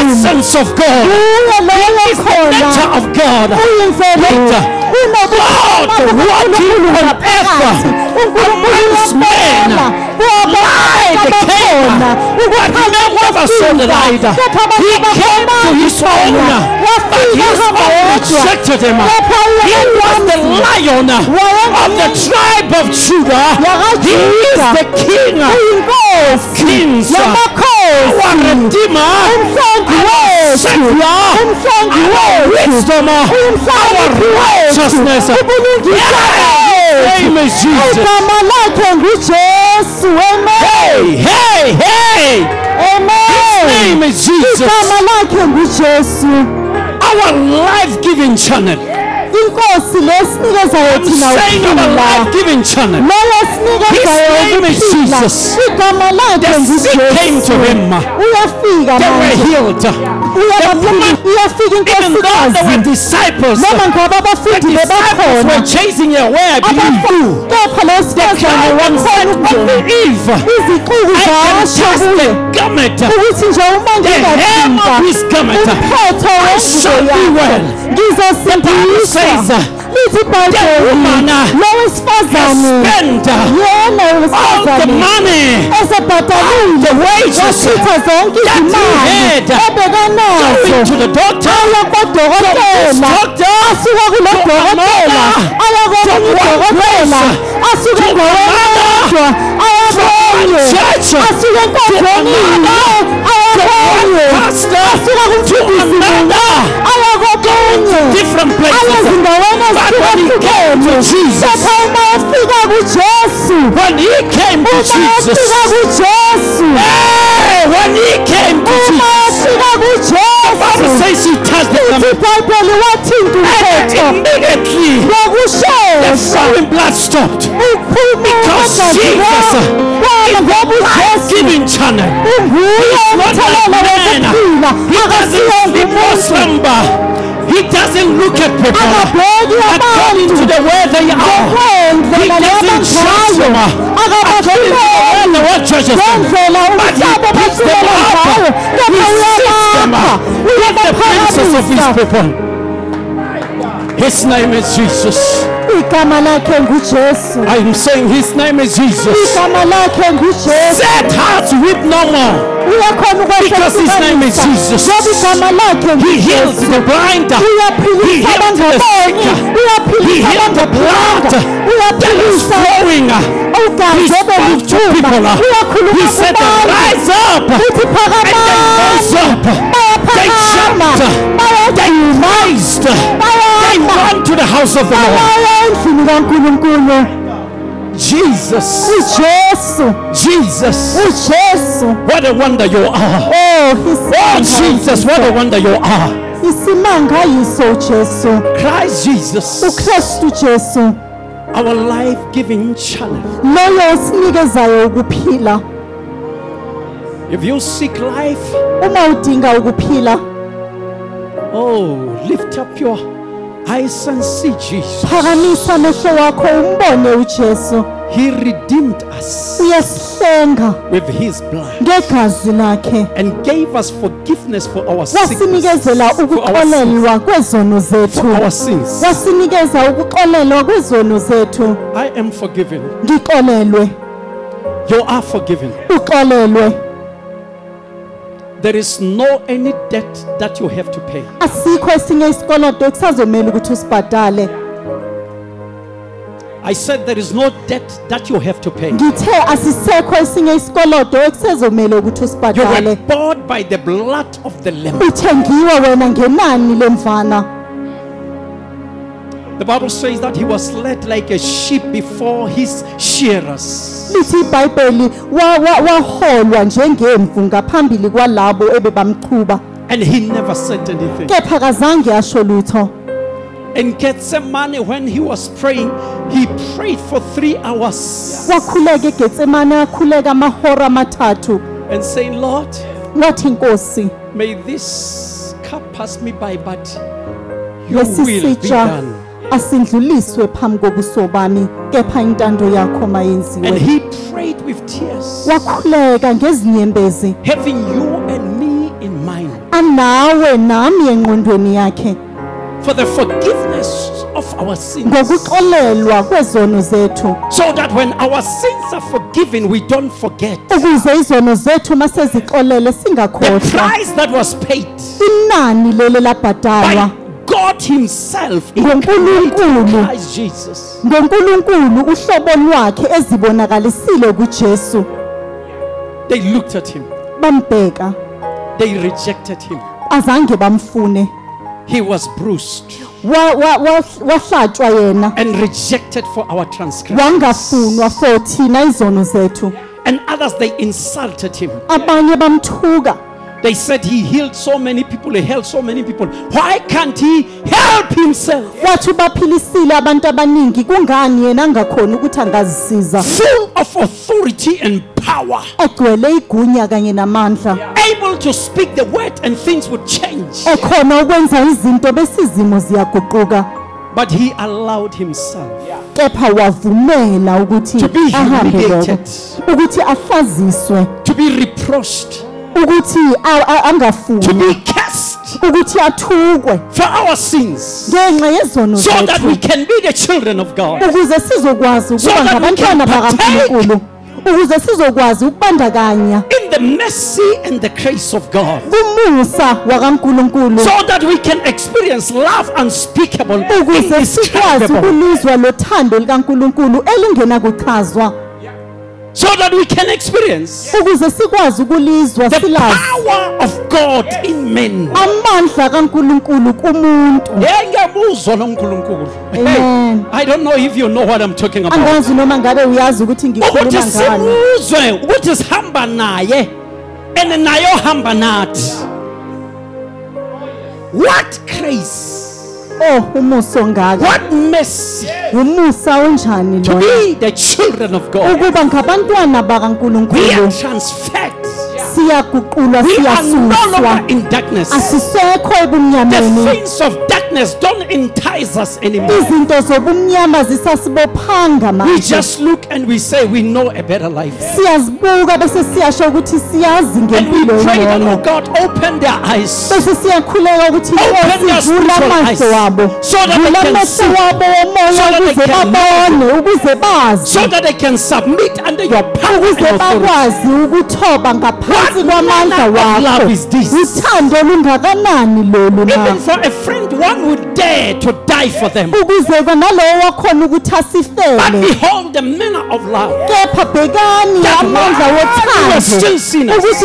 essence 0.00 0.54
of 0.60 0.68
God, 0.76 1.04
kuye 1.06 1.58
loyo 1.68 1.88
is 2.10 2.18
the 2.18 2.40
nature 2.50 2.90
of 2.98 3.04
God. 3.16 3.48
God 4.36 6.14
walking 6.16 6.84
on 6.86 7.16
earth 7.16 7.84
amongst 8.16 9.14
men, 9.14 9.65
light 9.86 11.18
came, 11.46 11.98
but 12.52 12.70
never 13.22 13.44
saw 13.46 13.70
the 13.74 13.86
light. 13.86 14.24
He 14.78 14.92
came 15.18 15.46
to 15.46 15.70
his 15.74 16.02
own, 16.02 16.34
but 16.84 17.02
his 17.34 17.60
own. 17.60 18.06
rejected 18.16 18.80
him. 18.82 18.96
He 19.66 19.78
was 19.98 20.18
the 20.30 20.38
lion 20.62 21.08
of 21.10 21.90
the 22.00 22.08
tribe 22.16 22.72
of 22.80 22.86
Judah. 22.94 23.58
He 24.02 24.14
is 24.14 24.60
the 24.76 24.84
king 24.96 25.38
of 25.42 26.40
kings, 26.54 27.12
our 27.14 28.36
redeemer, 28.36 29.12
our 30.06 30.56
savior, 30.56 31.06
our 32.16 32.48
wisdom, 32.48 33.08
our 33.08 33.26
righteousness. 34.40 35.26
His 35.28 36.75
name 37.04 37.36
is 37.46 37.52
Jesus. 37.62 37.92
igama 37.92 38.36
lakhe 38.50 38.94
ngujesu 38.96 40.06
amen 40.06 40.62
Hey, 40.66 41.16
hey, 41.16 41.72
hey! 41.72 42.36
His 42.36 43.00
name 43.00 44.02
amen 44.02 44.10
is 44.10 44.26
Jesus. 44.26 44.60
igama 44.60 45.00
lakhe 45.08 45.46
ngujesu 45.46 46.26
Our 47.06 47.32
life-giving 47.32 48.36
channel. 48.36 48.78
inkosi 49.36 49.98
lesinikezayo 50.08 50.96
I'm 50.96 51.04
thina 51.04 51.26
saying 51.38 51.64
our 51.66 51.72
ukuphila 51.74 51.96
life-giving 51.96 52.62
channel. 52.62 53.00
loyo 53.00 53.40
sinikezayo 53.54 54.34
His 54.34 54.52
name 54.52 54.70
is 54.72 54.82
ukuphila 54.82 55.20
Jesus. 55.20 55.58
igama 55.68 56.12
lakhe 56.12 56.38
The 56.38 56.78
sick 56.78 56.92
came 56.92 57.40
to 57.40 57.52
ngujesu 57.52 57.52
him. 57.52 57.92
uyafika 58.18 58.98
They 58.98 59.10
were 59.10 59.36
manje 59.36 59.58
healed. 60.36 60.76
Uyabaphi- 60.76 61.16
iyafika 61.30 61.64
Even 61.66 62.12
though 62.14 62.52
there 62.52 62.64
were 62.64 62.74
inkosikazi 62.74 62.90
disciples, 62.90 63.58
noma 63.64 63.82
the 63.82 63.88
ngabe 63.88 64.16
abafundi 64.16 64.60
disciples 64.60 64.88
bebakhona 64.88 65.54
were 65.54 65.66
chasing 65.72 66.10
her. 66.16 66.26
Away, 66.26 66.48
I 66.56 66.60
believe. 66.60 66.82
abafu 66.82 67.46
kepha 67.50 67.82
lo 67.88 67.94
sifazane 68.08 68.40
Cried 68.40 68.80
and 68.86 68.98
said, 69.00 69.26
wakhona 69.26 69.32
ukungena 69.32 69.72
Only 69.72 70.02
if 70.06 70.26
izixuku 70.56 70.94
I 71.06 71.24
can 71.24 71.66
zasho 71.66 71.84
touch 71.84 71.98
kuye 71.98 72.26
the 72.26 72.58
garment, 72.58 72.98
ukuthi 73.02 73.46
nje 73.50 73.62
uma 73.76 73.94
the 74.02 74.08
hem 74.08 74.26
ngingathinta 74.26 74.96
of 74.96 75.06
his 75.06 75.18
garment, 75.32 75.66
umphetho 75.66 76.34
shall 76.80 77.02
be 77.02 77.12
wengubo 77.12 77.40
well. 77.40 77.85
Yakho 77.96 79.06
says, 79.06 79.48
ngizosindiswa 79.48 79.58
lithi 79.94 80.24
woman, 80.88 81.28
ibhayibheli 81.28 81.38
lo 81.60 81.68
wesifazane 81.78 82.72
spend 82.84 83.26
yena 83.26 84.04
all 84.32 84.64
the 84.64 84.86
wesifazane 84.86 84.86
money, 84.86 85.44
esebhatalile 85.80 86.76
the 86.84 86.92
wages, 86.94 87.38
wachitha 87.44 87.94
zonke 88.06 88.40
that 88.44 88.62
he 88.62 88.76
izimali 88.76 89.08
had, 89.08 89.48
ebekanazo 89.66 90.66
going 90.68 90.84
to 90.84 90.96
the 90.96 91.08
doctor, 91.08 91.50
aya 91.50 91.82
this 91.82 91.84
kodokotela 91.92 93.06
doctor, 107.46 108.02
asuka 108.06 108.42
kulo 108.46 108.66
to 108.66 108.72
dokotela 108.72 108.72
another, 108.72 108.72
aya 108.72 108.72
to 108.72 108.72
komunye 108.72 108.72
place, 108.72 108.82
asuke 108.86 109.06
to 109.06 109.06
ngowenodwa 109.06 109.06
aya 109.06 109.06
konye 109.06 109.06
church, 109.06 109.06
asuke 109.06 109.06
enkonzweni 109.06 109.06
another, 109.06 109.06
aya 109.06 109.06
konye 109.06 109.06
pastor, 109.06 109.06
asuka 109.06 109.06
to 109.06 109.06
kumfundisi 109.06 109.06
another, 109.06 109.06
aya 109.06 109.06
kokunye 109.06 109.06
different 109.06 109.06
places. 109.06 109.24
But 109.76 109.94
when 110.02 110.18
he 110.18 110.36
came 110.46 110.78
to 110.86 110.94
Jesus, 111.02 111.46
kepha 111.46 111.74
uma 111.86 112.02
efika 112.16 112.58
kujesu 112.70 113.58
when 113.76 113.94
he 113.98 114.14
came 114.36 114.60
to 114.64 114.76
Jesus, 114.82 115.38
hey, 117.46 117.64
when 117.72 117.90
he 117.96 118.12
came 118.26 118.58
to 118.64 118.76
Jesus, 118.86 119.44
efika 119.56 120.06
Bible 120.56 120.92
says 120.98 121.18
he 121.24 121.34
touched 121.44 121.72
the 121.74 122.12
garment, 122.16 122.60
and 122.96 124.16
immediately 124.16 125.04
the 126.02 126.12
flowing 126.16 126.68
blood 126.70 126.94
stopped. 126.94 127.44
Because 127.46 128.76
Jesus 128.94 129.48
wala 130.02 130.40
ngoba 130.42 130.74
ujesu 130.76 131.34
Giving 131.36 131.66
channel. 131.66 132.10
unguye 132.38 133.16
not 133.18 133.34
like 133.36 133.68
man. 134.60 134.74
He 134.88 135.00
doesn't 135.10 135.48
sleep 135.64 135.90
or 135.90 136.16
slumber. 136.16 136.80
He 137.46 137.62
doesn't 137.70 138.10
look 138.18 138.36
at 138.42 138.52
people 138.58 138.90
according 139.06 140.30
to 140.34 140.44
the 140.46 140.60
way 140.66 140.82
they 140.90 141.06
are. 141.14 141.46
He 142.18 142.26
doesn't 142.28 142.84
trust 142.84 143.38
them 143.38 143.54
according 143.54 144.42
to 144.42 144.50
the 144.50 144.74
way 144.74 145.26
the 145.32 145.40
world 145.46 145.62
judges 145.66 145.96
them. 145.96 146.18
But 146.80 146.94
he 146.98 147.10
picks 147.36 147.58
them 147.58 147.86
up. 147.86 148.26
He 148.76 148.98
kepha 148.98 149.34
them 149.38 149.56
uyabapha 149.66 150.14
with 150.44 150.74
the 150.82 150.92
princes 151.00 151.52
of 151.54 151.64
his 151.70 151.84
people. 151.98 152.26
His 153.98 154.24
name 154.24 154.52
is 154.52 154.76
Jesus. 154.76 155.46
igama 155.78 156.20
lakhe 156.20 156.60
ngujesu 156.60 157.40
I'm 157.48 157.74
saying 157.74 158.08
his 158.08 158.34
name 158.34 158.60
is 158.60 158.76
Jesus. 158.76 159.16
igama 159.32 159.64
lakhe 159.64 160.12
ngujesu 160.12 160.74
Set 160.76 161.12
hearts 161.12 161.52
weep 161.52 161.78
no 161.84 162.12
more. 162.12 162.55
Because 163.42 163.74
his 163.80 163.92
name 164.00 164.22
is 164.22 164.36
Jesus. 164.44 164.82
ngoba 164.86 165.10
igama 165.12 165.50
lakhe 165.52 165.90
He 166.06 166.20
heals 166.20 166.56
the 166.72 166.80
blind. 166.80 167.30
He 168.06 168.14
healed 168.26 168.56
the 168.58 168.70
sick. 168.78 169.16
He 170.06 170.14
healed 170.22 170.54
the 170.60 170.66
blood 170.66 171.24
that 172.00 172.18
is 172.28 172.42
flowing. 172.42 173.08
He 173.96 174.08
spoke 174.08 174.66
to 174.66 174.78
people. 174.94 175.22
He 175.94 176.06
said, 176.18 176.36
Rise 176.74 177.08
up. 177.08 177.48
And 177.50 178.34
they 178.36 178.58
rose 178.78 179.14
up. 179.24 179.44
They 180.16 180.28
jumped. 180.52 181.02
They 181.76 181.92
raised. 182.26 182.84
They 183.62 183.78
ran 183.78 184.16
to 184.24 184.32
the 184.36 184.46
house 184.46 184.74
of 184.76 184.88
the 184.90 184.96
Lord. 184.96 185.18
Bayaya 187.98 188.32
endlini 188.32 188.36
kankulunkulu 188.36 188.52
Jesus. 188.52 188.88
ujesu 188.98 189.94
Jesus. 190.12 191.82
What 192.08 192.24
a 192.24 192.32
wonder 192.32 192.66
you 192.66 192.78
are. 192.86 193.30
oh 193.30 193.74
Oh, 194.18 194.38
Jesus, 194.40 195.04
what 195.04 195.20
a 195.20 195.32
wonder 195.32 195.58
you 195.58 195.74
are. 195.82 196.12
isimanga 196.48 197.24
yiso 197.24 197.62
ujesu 197.72 198.28
Christ 198.58 199.04
Jesus, 199.04 199.62
ukristu 199.62 200.30
jesu 200.46 200.94
our 201.54 201.74
life 201.74 202.18
giving 202.32 202.74
channel. 202.74 203.22
loyo 203.44 203.92
osinikezayo 203.94 204.86
ukuphila 204.86 205.60
If 207.32 207.42
you 207.44 207.60
seek 207.60 207.98
life, 207.98 208.56
uma 208.86 209.08
udinga 209.18 209.58
ukuphila 209.58 210.18
oh, 211.54 211.98
lift 212.28 212.58
up 212.58 212.80
your 212.80 212.98
and 213.68 214.22
see 214.22 214.50
Jesus. 214.70 215.04
phakamisa 215.10 215.74
amehlo 215.74 216.10
wakho 216.22 216.42
umbone 216.46 217.10
ujesu 217.16 217.84
He 218.10 218.30
redeemed 218.30 219.02
us 219.18 219.60
uyasihlenga 219.60 220.74
with 220.92 221.08
his 221.18 221.42
blood 221.42 221.82
ngegazi 221.82 222.52
lakhe 222.52 223.06
and 223.16 223.32
gave 223.44 223.74
us 223.78 223.92
forgiveness 224.00 224.68
for 224.68 224.86
our 224.88 225.06
sins. 225.06 225.30
wasinikezela 225.30 226.08
For 226.08 226.22
our 226.22 226.28
sins. 226.28 226.38
ukuxolelwa 226.38 227.18
kwezono 227.18 227.80
zethu 227.80 228.20
For 228.20 228.42
our 228.42 228.50
sins. 228.50 229.02
wasinikeza 229.08 229.90
ukuxolelwa 229.90 230.64
kwezono 230.64 231.18
zethu 231.18 231.76
I 231.94 232.20
am 232.20 232.30
forgiven. 232.32 232.80
ngixolelwe 233.04 233.88
You 234.90 235.04
are 235.08 235.22
forgiven. 235.22 235.70
uxolelwe 235.96 236.72
There 238.62 238.76
is 238.78 239.00
no 239.00 239.42
any 239.48 239.72
debt 239.90 240.26
that 240.38 240.60
you 240.60 240.68
have 240.68 240.90
to 240.90 241.00
pay. 241.00 241.22
asikho 241.40 241.90
esinye 241.96 242.28
isikoloto 242.28 242.84
ekusazomela 242.86 243.48
ukuthi 243.48 243.72
usibhadale 243.72 244.48
I 246.64 246.74
said 246.74 247.06
there 247.06 247.20
is 247.20 247.32
no 247.34 247.50
debt 247.68 247.92
that 248.08 248.28
you 248.30 248.40
have 248.40 248.60
to 248.60 248.70
pay. 248.70 248.92
ngithe 248.92 249.30
asisekho 249.48 250.16
esinye 250.22 250.54
isikoloto 250.54 251.22
ekusezomele 251.22 251.96
ukuthi 251.96 252.20
You 252.20 252.24
usibhadale 252.28 252.86
were 252.88 252.96
bought 253.08 253.38
by 253.48 253.62
the 253.64 253.78
blood 253.78 254.38
of 254.44 254.52
the 254.62 254.70
Lamb. 254.70 255.00
uthengiwe 255.02 255.72
wena 255.90 256.08
ngenani 256.08 256.74
lemfana 256.74 257.44
The 259.58 259.64
Bible 259.64 259.88
says 259.88 260.20
that 260.20 260.36
he 260.36 260.44
was 260.44 260.72
led 260.72 261.04
like 261.06 261.30
a 261.30 261.38
sheep 261.38 261.82
before 261.92 262.48
his 262.48 262.84
shearers. 262.98 264.12
lithi 264.14 264.40
ibhayibheli 264.40 265.10
wa- 265.32 265.58
wa- 265.58 265.80
waholwa 265.92 266.64
njengemvu 266.64 267.40
ngaphambili 267.42 268.10
kwalabo 268.10 268.76
ebebamchuba 268.76 269.60
And 269.88 270.02
he 270.02 270.20
never 270.20 270.54
said 270.54 270.80
anything. 270.90 271.26
kepha 271.26 271.60
kazange 271.60 272.12
asho 272.14 272.42
lutho 272.42 272.88
In 273.74 273.92
Gethsemane, 273.98 274.80
when 274.86 275.06
he 275.06 275.20
was 275.20 275.48
praying, 275.60 275.90
he 276.30 276.46
prayed 276.76 276.98
for 276.98 277.20
three 277.34 277.56
hours 277.58 278.48
wakhuleka 278.48 279.08
egetsemane 279.08 279.74
akhuleka 279.82 280.30
amahora 280.30 280.86
amathathu 280.86 281.60
and 281.90 282.02
saying, 282.04 282.40
Lord, 282.40 282.68
wathi 283.14 284.10
may 284.34 284.54
this 284.54 285.54
cup 285.62 285.82
pass 285.92 286.20
me 286.22 286.32
by, 286.32 286.56
but 286.56 286.88
your 287.90 288.04
will 288.04 288.26
be 288.26 288.40
sitsha 288.40 288.68
done. 288.86 289.25
Asindluliswe 289.50 290.48
phambi 290.48 290.78
kobuso 290.78 291.28
bami 291.28 291.66
kepha 291.90 292.22
intando 292.22 292.64
yakho 292.68 293.04
And 293.04 293.12
mayenziwe 293.12 293.78
he 293.78 294.00
prayed 294.32 294.60
with 294.66 294.86
tears, 294.86 295.46
wakhuleka 295.48 296.34
ngezinyembezi. 296.34 297.34
Having 297.44 297.78
you 297.94 298.16
and 298.28 298.58
me 298.60 298.90
in 299.00 299.24
mind. 299.24 299.50
Anawe 299.70 300.56
nami 300.56 301.08
engqondweni 301.08 301.74
yakhe. 301.74 302.16
For 302.82 302.94
the 302.94 303.06
forgiveness 303.06 304.10
of 304.34 304.54
our 304.60 304.76
sins. 304.76 305.06
ngokuxolelwa 305.06 306.22
kwezono 306.22 306.80
zethu. 306.80 307.36
So 307.50 307.72
that 307.72 307.92
when 307.94 308.12
our 308.12 308.42
sins 308.42 308.92
are 308.92 309.00
forgiven, 309.10 309.68
we 309.68 309.80
don't 309.80 310.12
forget. 310.12 310.58
Ukuze 310.76 311.16
izono 311.20 311.54
zethu 311.54 311.96
masezixolele 311.96 312.92
the 312.92 312.98
singakhohlwa. 313.08 313.60
price 313.60 314.12
that 314.16 314.30
was 314.30 314.54
paid. 314.54 314.86
Inani 315.26 315.92
leli 315.92 316.20
labhadalwa. 316.20 317.06
By 317.08 317.25
God 317.56 317.82
Himself 317.82 318.62
in 318.74 319.02
Christ 319.02 320.34
Jesus. 320.36 320.98
ngonkulunkulu 321.06 322.00
uhlobo 322.12 322.50
lwakhe 322.70 323.06
ezibonakalisile 323.18 324.32
kujesu 324.32 325.04
They 326.28 326.40
looked 326.40 326.74
at 326.76 326.88
Him, 326.92 327.02
bambheka 327.40 328.12
they 328.78 328.94
rejected 328.98 329.62
Him. 329.62 329.78
azange 330.10 330.56
bamfune 330.56 331.28
He 331.86 332.00
was 332.00 332.28
bruised 332.38 332.84
Wa- 333.24 333.54
wa- 333.54 333.76
wa- 333.76 334.04
wahlatshwa 334.34 334.86
yena 334.86 335.32
and 335.36 335.56
rejected 335.60 336.24
for 336.34 336.44
our 336.48 336.70
transgressions. 336.70 337.20
wangafunwa 337.32 338.10
for 338.10 338.44
thina 338.44 338.84
izono 338.84 339.24
zethu 339.24 339.72
And 340.04 340.20
others, 340.34 340.54
they 340.58 340.72
insulted 340.78 341.56
Him. 341.56 341.70
abanye 341.88 342.36
bamthuka 342.36 343.16
They 343.62 343.74
said 343.74 344.04
He 344.04 344.22
healed 344.22 344.54
so 344.54 344.78
many 344.78 345.02
people, 345.04 345.32
He 345.34 345.40
helped 345.42 345.66
so 345.66 345.82
many 345.82 346.02
people. 346.02 346.26
Why 346.52 346.78
can't 346.88 347.18
He 347.18 347.42
help 347.64 348.10
Himself? 348.14 348.82
wathi 348.84 349.10
ubaphilisile 349.10 349.94
abantu 349.96 350.28
abaningi 350.28 350.84
kungani 350.84 351.44
yena 351.44 351.62
angakhoni 351.64 352.14
ukuthi 352.14 352.40
angazisiza 352.40 353.22
Full 353.22 353.68
of 353.74 353.96
authority 353.96 354.78
and 354.82 355.02
power. 355.26 355.62
egcwele 355.78 356.30
igunya 356.36 356.88
kanye 356.88 357.12
namandla 357.12 357.78
able 358.12 358.38
to 358.38 358.52
speak 358.52 358.94
the 358.94 359.04
word 359.04 359.32
and 359.44 359.56
things 359.56 359.88
would 359.88 360.06
change. 360.06 360.56
ekhona 360.72 361.22
ukwenza 361.22 361.60
izinto 361.64 362.12
bese 362.12 362.42
ziyaguquka 362.78 363.64
But 364.14 364.30
he 364.32 364.52
allowed 364.58 365.14
himself 365.14 365.70
kepha 366.14 366.48
wavumela 366.52 367.62
ukuthi 367.62 367.98
to 368.00 368.08
be 368.08 368.20
ahambe 368.32 368.78
lokho 368.88 368.94
humiliated, 368.94 369.28
ukuthi 369.68 370.00
to 371.24 371.34
be 371.34 371.48
reproached, 371.50 372.44
ukuthi 372.82 373.18
a- 373.42 373.88
a- 373.88 374.40
to 374.40 374.54
be 374.54 374.74
cast 374.84 375.38
ukuthi 375.62 376.00
athukwe. 376.00 376.80
for 376.92 377.06
our 377.26 377.36
sins, 377.36 378.10
ngenxa 378.14 378.46
yezono 378.50 378.96
so 378.96 379.10
that 379.26 379.42
we 379.42 379.56
can 379.56 379.84
be 379.86 380.00
the 380.02 380.12
children 380.12 380.60
of 380.60 380.68
God. 380.76 381.02
ukuze 381.02 381.40
sizokwazi 381.40 382.14
ukuba 382.14 382.44
ngabantwana 382.44 383.06
bakaNkulunkulu. 383.06 384.00
ukuze 384.38 384.80
sizokwazi 384.80 385.44
ukubandakanya 385.44 386.42
In 386.64 386.70
the 386.70 386.80
mercy 386.80 387.42
and 387.64 387.80
the 387.80 387.88
grace 387.88 388.36
of 388.36 388.42
God, 388.52 388.80
kumusa 388.90 389.76
wakaNkulunkulu. 389.90 390.78
So 390.78 390.90
that 391.06 391.22
we 391.24 391.36
can 391.38 391.60
experience 391.66 392.34
love 392.34 392.70
unspeakable, 392.82 393.66
ukuze 393.80 394.26
sikwazi 394.26 394.92
ukulizwa 394.92 395.56
lothando 395.56 396.18
likaNkulunkulu 396.18 397.04
elingena 397.16 397.60
kuchazwa 397.60 398.32
so 399.36 399.46
that 399.56 399.72
we 399.74 399.84
can 399.84 400.08
experience 400.10 400.96
ukuze 401.00 401.30
sikwazi 401.30 401.82
ukulizwa 401.82 402.48
the 402.48 402.60
silazi 402.60 402.96
power 403.24 403.64
of 403.64 403.78
God 403.88 404.26
in 404.42 404.72
men. 404.72 405.08
amandla 405.14 405.90
kaNkulunkulu 405.90 406.74
kumuntu 406.74 407.52
Hey, 407.60 407.88
ngiyabuzwa 407.88 408.56
lo 408.56 408.66
nkulunkulu. 408.66 409.28
Hey, 409.52 409.60
Amen. 409.60 410.24
I 410.32 410.44
don't 410.44 410.62
know 410.62 410.76
if 410.76 410.96
you 410.96 411.08
know 411.08 411.26
what 411.26 411.42
I'm 411.42 411.54
talking 411.54 411.86
about. 411.86 411.98
angazi 411.98 412.34
noma 412.34 412.58
ngabe 412.58 412.84
uyazi 412.84 413.22
ukuthi 413.22 413.46
ukuthi 413.46 413.48
ngikhuluma 413.48 413.90
ngani 413.90 414.12
sibuzwe 414.12 415.12
ukuthi 415.12 415.56
sihamba 415.56 416.06
naye 416.06 416.68
and 417.36 417.64
naye 417.64 417.86
ohamba 417.94 418.34
nathi 418.34 418.92
what 421.12 421.60
grace 421.66 422.45
oh 423.00 423.20
what 424.20 424.52
mercy? 424.52 425.26
To 426.82 426.94
be 427.00 427.34
the 427.34 427.52
children 427.52 428.14
of 428.14 428.30
god. 428.30 428.60
We 430.32 430.50
are 430.52 430.70
transferred 430.80 431.65
siyaguqulwa 432.16 433.02
we 433.02 433.26
are 433.26 433.42
no 433.42 433.70
siyasuswa 433.70 434.30
in 434.30 434.48
darkness. 434.48 434.92
Asisekho 434.92 435.76
the 436.30 436.72
things 436.72 437.00
of 437.00 437.28
darkness 437.28 437.74
don't 437.80 438.10
entice 438.10 438.76
us 438.76 438.98
anymore. 439.02 439.38
Izinto 439.38 439.80
zobumnyama 439.80 440.64
zisasibophanga 440.64 441.92
we 442.04 442.20
just 442.20 442.60
look 442.60 442.86
and 442.90 443.06
we 443.06 443.18
say 443.18 443.44
we 443.46 443.62
know 443.62 443.90
a 443.90 444.02
better 444.02 444.28
life. 444.28 444.54
Siyazibuka 444.76 445.58
bese 445.58 445.84
siyasho 445.94 446.24
ukuthi 446.24 446.60
siyazi 446.70 447.18
and 447.18 447.30
we 447.32 447.40
ngempilo 447.40 447.84
pray 447.84 447.98
that 447.98 448.22
oh 448.22 448.36
god 448.36 448.68
open 448.84 449.20
their 449.20 449.38
eyes. 449.44 449.88
Bese 449.90 450.14
siyakhuleka 450.14 450.90
ukuthi 450.90 451.12
oh, 451.14 451.26
Open 451.26 451.66
their 451.66 451.82
vula 451.82 452.14
amehlo 452.16 452.70
wabo 452.72 453.22
so 453.22 453.36
that 453.46 453.60
they 453.60 453.92
can 453.92 454.06
see, 454.06 454.22
wabo 454.22 454.64
womoya 454.64 455.12
so 455.12 455.30
that 455.30 455.42
they 455.42 455.52
ukuze 455.52 455.66
babone 455.66 456.58
ukuze 456.58 456.94
bazi. 456.94 457.46
so 457.46 457.66
that 457.66 457.82
they 457.82 457.92
can 457.92 458.18
submit 458.18 458.78
under 458.88 459.04
your 459.04 459.22
power 459.32 459.56
ukuze 459.58 459.92
bakwazi 459.92 460.68
ukuthoba 460.84 461.54
ngaphansi 461.54 462.05
What 462.14 462.24
kwamandla 462.26 462.86
wakho 462.86 463.20
love 463.22 463.52
is 463.52 463.66
this? 463.68 463.92
uthando 463.92 464.56
lungakanani 464.62 465.72
lolu 465.72 466.02
Even 466.02 466.38
for 466.38 466.60
a 466.60 466.70
friend, 466.70 467.12
one 467.12 467.46
would 467.46 467.74
dare 467.74 468.14
to 468.14 468.32
die 468.46 468.68
for 468.70 468.88
them. 468.92 469.10
ukuze 469.22 469.60
nalowo 469.60 470.20
wakhona 470.24 470.66
ukuthi 470.66 470.90
But 470.90 471.72
behold 471.80 472.32
the 472.32 472.42
manner 472.42 472.84
of 472.90 473.02
love. 473.06 473.34
kepha 473.48 473.84
bhekani 473.84 474.66
amandla 474.80 475.26
wothando 475.26 475.98
ukuthi 475.98 476.40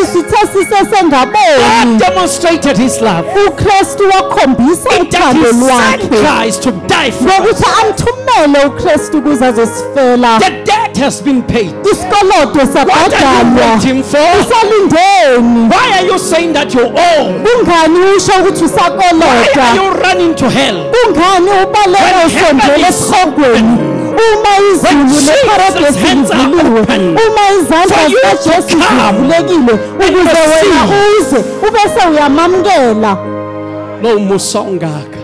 sithe 0.06 0.32
God 0.32 0.50
sisesengaboni 0.54 1.98
demonstrated 2.00 2.78
his 2.78 3.02
love. 3.02 3.26
ukristu 3.48 4.04
wakhombisa 4.10 4.90
uthando 5.02 5.50
lwakhe 5.52 6.08
Christ 7.02 7.20
to 7.20 7.26
die 7.26 7.36
for 7.36 7.44
ngokuthi 7.44 7.64
us. 7.64 7.80
amthumele 7.82 8.66
ukristu 8.66 9.18
ukuze 9.18 9.46
azosifela 9.46 10.40
The 10.40 10.52
debt 10.66 10.98
has 10.98 11.22
been 11.22 11.42
paid. 11.44 11.74
What 11.84 13.14
are 13.14 13.26
you 13.26 13.56
waiting 13.56 14.04
for? 14.04 14.20
Why 15.70 15.94
are 15.98 16.06
you 16.06 16.20
saying 16.20 16.54
that 16.54 16.74
you 16.74 16.82
owe? 16.82 17.34
kungani 17.44 18.00
usho 18.18 18.32
ukuthi 18.42 18.66
Why 18.68 19.54
are 19.58 19.76
you 19.76 19.90
running 20.04 20.36
to 20.36 20.50
hell? 20.50 20.92
When 20.92 21.16
heaven 21.16 21.48
is 22.88 23.12
uma 24.12 24.54
izulu 24.74 25.10
Jesus' 25.10 25.30
neparadesi 25.44 26.00
hands 26.00 26.32
are 26.32 26.38
livuliwe 26.44 26.80
open 26.82 27.02
uma 27.10 27.44
izandla 27.62 27.98
for 27.98 28.10
you 28.12 28.20
to 28.22 28.28
zikajesu 28.38 28.78
zivulekile 28.78 29.74
ukuze 29.74 30.40
wena 30.52 30.82
uze 31.20 31.38
ubese 31.68 32.08
uyamamukela 32.12 33.18
No 34.02 34.20
musongaka. 34.20 35.21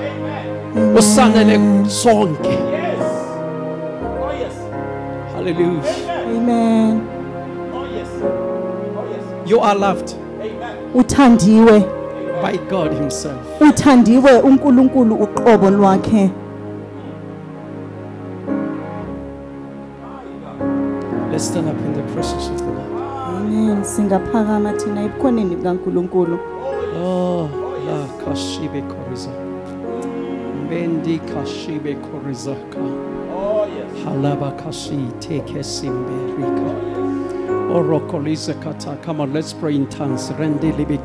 Usanele 0.97 1.59
sonke. 1.89 2.57
Hallelujah. 5.35 5.83
amen 6.37 7.01
You 9.45 9.61
are 9.61 9.75
loved 9.79 10.15
uthandiwe 10.95 11.79
by 12.41 12.57
God 12.69 12.91
himself. 12.93 13.61
uthandiwe 13.61 14.39
uNkulunkulu 14.41 15.15
uqobo 15.15 15.69
lwakhe 15.69 16.29
Let's 21.31 21.45
stand 21.45 21.67
up 21.69 21.75
in 21.85 21.93
the 21.93 22.13
presence 22.13 22.49
of 22.49 22.57
the 22.57 22.63
Lord. 22.65 22.91
amen 23.27 23.83
singaphakama 23.83 24.73
thina 24.73 25.03
ebukhoneni 25.03 25.55
bukaNkulunkulu 25.55 26.39
Oh, 27.05 27.49
la 27.87 28.25
kashibe 28.25 28.81
koriza. 28.81 29.29
Bendi 30.69 31.19
kashibe 31.19 31.95
korizaka. 31.95 32.79
Oh, 33.33 33.67
Halaba 34.05 34.51
kashi 34.57 34.97
teke 35.19 35.63
simberika. 35.63 36.71
Orokoliza 37.71 38.53
kata. 38.61 38.97
Come 39.03 39.21
on, 39.21 39.33
let's 39.33 39.53
pray 39.53 39.75
in 39.75 39.87
tongues. 39.87 40.29
Rendi 40.31 40.71
libi 40.71 40.95